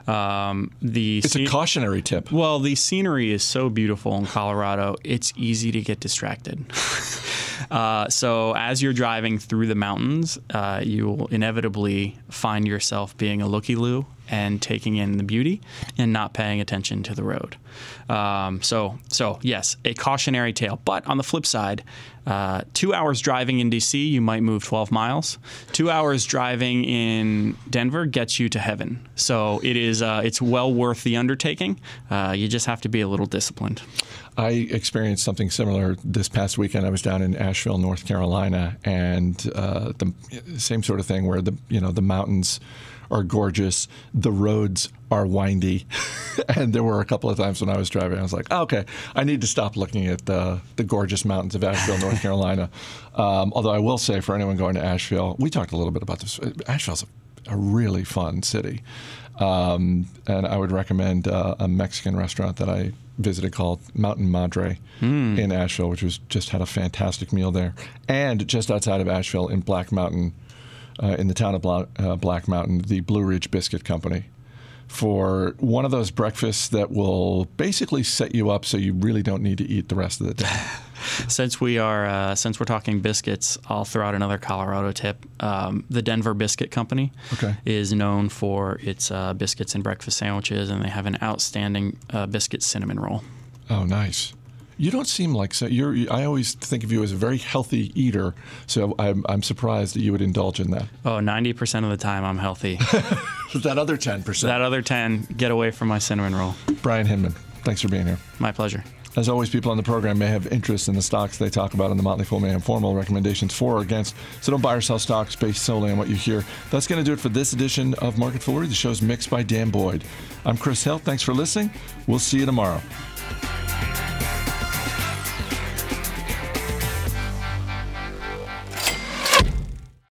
Um, 0.07 0.71
the 0.83 1.19
it's 1.19 1.35
a 1.35 1.47
cautionary 1.47 2.03
tip. 2.03 2.31
Well, 2.31 2.59
the 2.59 2.75
scenery 2.75 3.33
is 3.33 3.43
so 3.43 3.71
beautiful 3.71 4.17
in 4.17 4.27
Colorado; 4.27 4.97
it's 5.03 5.33
easy 5.37 5.73
to 5.73 5.81
get 5.81 6.01
distracted. 6.01 6.67
uh, 7.71 8.11
so, 8.11 8.55
as 8.55 8.83
you're 8.83 8.93
driving 8.93 9.39
through 9.39 9.67
the 9.67 9.75
mountains, 9.75 10.39
uh, 10.51 10.81
you 10.85 11.07
will 11.07 11.27
inevitably 11.29 12.19
find 12.29 12.69
yourself 12.69 13.17
being 13.17 13.41
a 13.41 13.47
looky 13.47 13.77
loo 13.77 14.05
and 14.29 14.61
taking 14.61 14.97
in 14.97 15.19
the 15.19 15.25
beauty 15.25 15.61
and 15.99 16.13
not 16.13 16.35
paying 16.35 16.61
attention 16.61 17.03
to 17.05 17.15
the 17.15 17.23
road. 17.23 17.57
Um, 18.09 18.63
so, 18.63 18.99
so 19.09 19.39
yes, 19.43 19.77
a 19.85 19.95
cautionary 19.95 20.53
tale. 20.53 20.81
But 20.85 21.07
on 21.07 21.17
the 21.17 21.23
flip 21.23 21.47
side, 21.47 21.85
uh, 22.27 22.63
two 22.73 22.95
hours 22.95 23.21
driving 23.21 23.61
in 23.61 23.71
DC, 23.71 24.11
you 24.11 24.21
might 24.21 24.43
move 24.43 24.65
12 24.65 24.91
miles. 24.91 25.39
Two 25.73 25.91
hours 25.91 26.25
driving 26.25 26.85
in 26.85 27.57
Denver 27.69 28.07
gets 28.07 28.39
you 28.39 28.49
to 28.49 28.59
heaven. 28.59 29.07
So 29.15 29.61
it 29.63 29.77
is 29.77 30.01
uh, 30.01 30.23
it's 30.25 30.41
well 30.41 30.73
worth 30.73 31.05
the 31.05 31.17
undertaking. 31.17 31.81
Uh, 32.11 32.35
you 32.37 32.49
just 32.49 32.67
have 32.67 32.81
to 32.83 32.89
be 32.89 33.01
a 33.03 33.09
little 33.09 33.27
disciplined. 33.27 33.83
I 34.37 34.51
experienced 34.51 35.23
something 35.23 35.51
similar 35.51 35.97
this 36.03 36.29
past 36.29 36.59
weekend. 36.59 36.87
I 36.87 36.91
was 36.91 37.03
down 37.03 37.23
in 37.23 37.37
Asheville, 37.37 37.79
North 37.79 38.05
Carolina, 38.05 38.77
and 38.85 39.51
uh, 39.55 39.93
the 39.99 40.13
same 40.59 40.83
sort 40.83 40.99
of 40.99 41.07
thing 41.07 41.27
where 41.27 41.41
the 41.41 41.57
you 41.69 41.81
know 41.81 41.93
the 41.93 42.03
mountains 42.03 42.59
are 43.11 43.23
gorgeous. 43.23 43.89
The 44.13 44.33
roads 44.33 44.91
are 45.11 45.27
windy. 45.27 45.87
and 46.57 46.73
there 46.73 46.83
were 46.83 47.01
a 47.01 47.05
couple 47.05 47.31
of 47.31 47.37
times 47.37 47.61
when 47.61 47.71
I 47.71 47.79
was 47.79 47.89
driving, 47.89 48.19
I 48.19 48.23
was 48.23 48.33
like, 48.33 48.47
oh, 48.51 48.63
okay, 48.63 48.85
I 49.15 49.25
need 49.25 49.41
to 49.43 49.47
stop 49.47 49.77
looking 49.77 50.07
at 50.07 50.27
the, 50.27 50.61
the 50.77 50.85
gorgeous 50.85 51.25
mountains 51.25 51.55
of 51.55 51.65
Asheville, 51.65 51.99
North 51.99 52.21
Carolina. 52.23 52.71
Um, 53.15 53.53
although 53.55 53.71
I 53.71 53.79
will 53.79 53.99
say, 53.99 54.21
for 54.21 54.35
anyone 54.35 54.57
going 54.57 54.75
to 54.75 54.85
Asheville, 54.85 55.37
we 55.39 55.51
talked 55.51 55.73
a 55.73 55.77
little 55.77 55.93
bit 55.93 56.03
about 56.03 56.21
this. 56.21 56.41
Asheville's 56.67 57.05
a, 57.05 57.55
a 57.55 57.57
really 57.57 58.05
fun 58.05 58.43
city. 58.43 58.83
Um, 59.39 60.07
and 60.27 60.47
I 60.47 60.57
would 60.57 60.71
recommend 60.71 61.27
uh, 61.27 61.57
a 61.59 61.69
Mexican 61.69 62.17
restaurant 62.17 62.57
that 62.57 62.69
I 62.69 62.93
visited 63.19 63.53
called 63.53 63.81
Mountain 63.97 64.31
Madre 64.31 64.79
mm. 65.01 65.39
in 65.39 65.53
Asheville, 65.53 65.89
which 65.89 66.03
was 66.03 66.19
just 66.29 66.51
had 66.51 66.61
a 66.61 66.67
fantastic 66.67 67.33
meal 67.33 67.51
there. 67.51 67.75
And 68.09 68.47
just 68.47 68.71
outside 68.71 69.01
of 69.01 69.09
Asheville 69.09 69.49
in 69.49 69.61
Black 69.61 69.93
Mountain, 69.93 70.35
uh, 71.03 71.17
in 71.19 71.29
the 71.29 71.35
town 71.35 71.55
of 71.55 71.63
Bla- 71.63 71.87
uh, 71.99 72.17
Black 72.17 72.49
Mountain, 72.49 72.79
the 72.87 73.01
Blue 73.01 73.23
Ridge 73.23 73.51
Biscuit 73.51 73.85
Company, 73.85 74.25
for 74.87 75.55
one 75.59 75.85
of 75.85 75.91
those 75.91 76.11
breakfasts 76.11 76.69
that 76.69 76.91
will 76.91 77.47
basically 77.57 78.03
set 78.03 78.35
you 78.35 78.51
up 78.51 78.65
so 78.65 78.77
you 78.77 78.93
really 78.93 79.23
don't 79.23 79.43
need 79.43 79.59
to 79.59 79.65
eat 79.65 79.89
the 79.89 79.95
rest 79.95 80.21
of 80.21 80.27
the 80.29 80.35
day. 80.35 80.61
since 81.29 81.61
we 81.61 81.79
are 81.79 82.07
uh, 82.07 82.35
since 82.35 82.61
we're 82.61 82.67
talking 82.67 83.01
biscuits, 83.01 83.59
I'll 83.69 83.85
throw 83.85 84.07
out 84.07 84.15
another 84.15 84.39
Colorado 84.39 84.93
tip. 84.93 85.25
Um, 85.41 85.85
the 85.91 86.03
Denver 86.03 86.35
Biscuit 86.35 86.71
Company 86.71 87.13
Okay. 87.33 87.57
is 87.65 87.93
known 87.93 88.29
for 88.29 88.79
its 88.83 89.11
uh, 89.11 89.35
biscuits 89.35 89.75
and 89.75 89.83
breakfast 89.83 90.19
sandwiches, 90.19 90.71
and 90.71 90.85
they 90.85 90.89
have 90.91 91.07
an 91.07 91.19
outstanding 91.23 91.97
uh, 92.11 92.27
biscuit 92.27 92.63
cinnamon 92.63 93.01
roll. 93.01 93.23
Oh, 93.71 93.85
nice. 93.85 94.33
You 94.77 94.91
don't 94.91 95.07
seem 95.07 95.35
like 95.35 95.55
so. 95.55 95.67
You're. 95.67 95.95
I 96.13 96.25
always 96.25 96.55
think 96.55 96.83
of 96.85 96.91
you 96.91 97.03
as 97.03 97.13
a 97.13 97.17
very 97.17 97.39
healthy 97.39 97.93
eater, 98.01 98.35
so 98.67 98.95
I'm, 98.99 99.25
I'm 99.29 99.43
surprised 99.43 99.95
that 99.95 100.01
you 100.01 100.13
would 100.13 100.23
indulge 100.23 100.59
in 100.61 100.71
that. 100.73 100.87
Oh, 101.05 101.19
90% 101.19 101.85
of 101.85 101.91
the 101.91 101.97
time 101.97 102.25
I'm 102.25 102.39
healthy. 102.39 102.77
that 103.55 103.79
other 103.79 103.97
ten 103.97 104.23
percent. 104.23 104.49
that 104.51 104.61
other 104.61 104.83
10, 104.83 105.29
get 105.37 105.51
away 105.51 105.71
from 105.71 105.89
my 105.89 105.99
cinnamon 105.99 106.35
roll. 106.35 106.55
Bryan 106.83 107.07
Hinmon, 107.07 107.33
thanks 107.63 107.81
for 107.83 107.89
being 107.89 108.07
here. 108.07 108.19
My 108.41 108.51
pleasure. 108.53 108.83
As 109.17 109.29
always, 109.29 109.49
people 109.49 109.71
on 109.71 109.77
the 109.77 109.83
program 109.85 110.19
may 110.19 110.27
have 110.27 110.49
interest 110.49 110.89
in 110.89 110.97
the 110.97 111.03
stocks 111.03 111.39
they 111.39 111.49
talk 111.49 111.75
about 111.75 111.93
on 111.93 111.97
the 111.97 112.03
Motley 112.03 112.25
Fool 112.25 112.41
Mayhem 112.41 112.61
formal 112.61 112.97
recommendations 112.97 113.55
for 113.55 113.77
or 113.77 113.81
against. 113.83 114.17
So 114.41 114.51
don't 114.51 114.61
buy 114.61 114.75
or 114.75 114.81
sell 114.81 114.99
stocks 114.99 115.37
based 115.37 115.63
solely 115.63 115.93
on 115.93 115.99
what 115.99 116.09
you 116.09 116.17
hear. 116.17 116.45
That's 116.73 116.89
going 116.89 116.99
to 116.99 117.05
do 117.05 117.13
it 117.13 117.21
for 117.21 117.29
this 117.29 117.53
edition 117.53 117.95
of 118.03 118.19
Market 118.19 118.43
Foolery. 118.43 118.67
The 118.67 118.75
show's 118.75 119.01
mixed 119.03 119.31
by 119.31 119.45
Dan 119.45 119.71
Boyd. 119.71 120.03
I'm 120.45 120.57
Chris 120.57 120.83
Hill. 120.83 120.99
Thanks 120.99 121.23
for 121.23 121.33
listening. 121.33 121.71
We'll 122.09 122.19
see 122.19 122.39
you 122.41 122.47
tomorrow. 122.47 122.81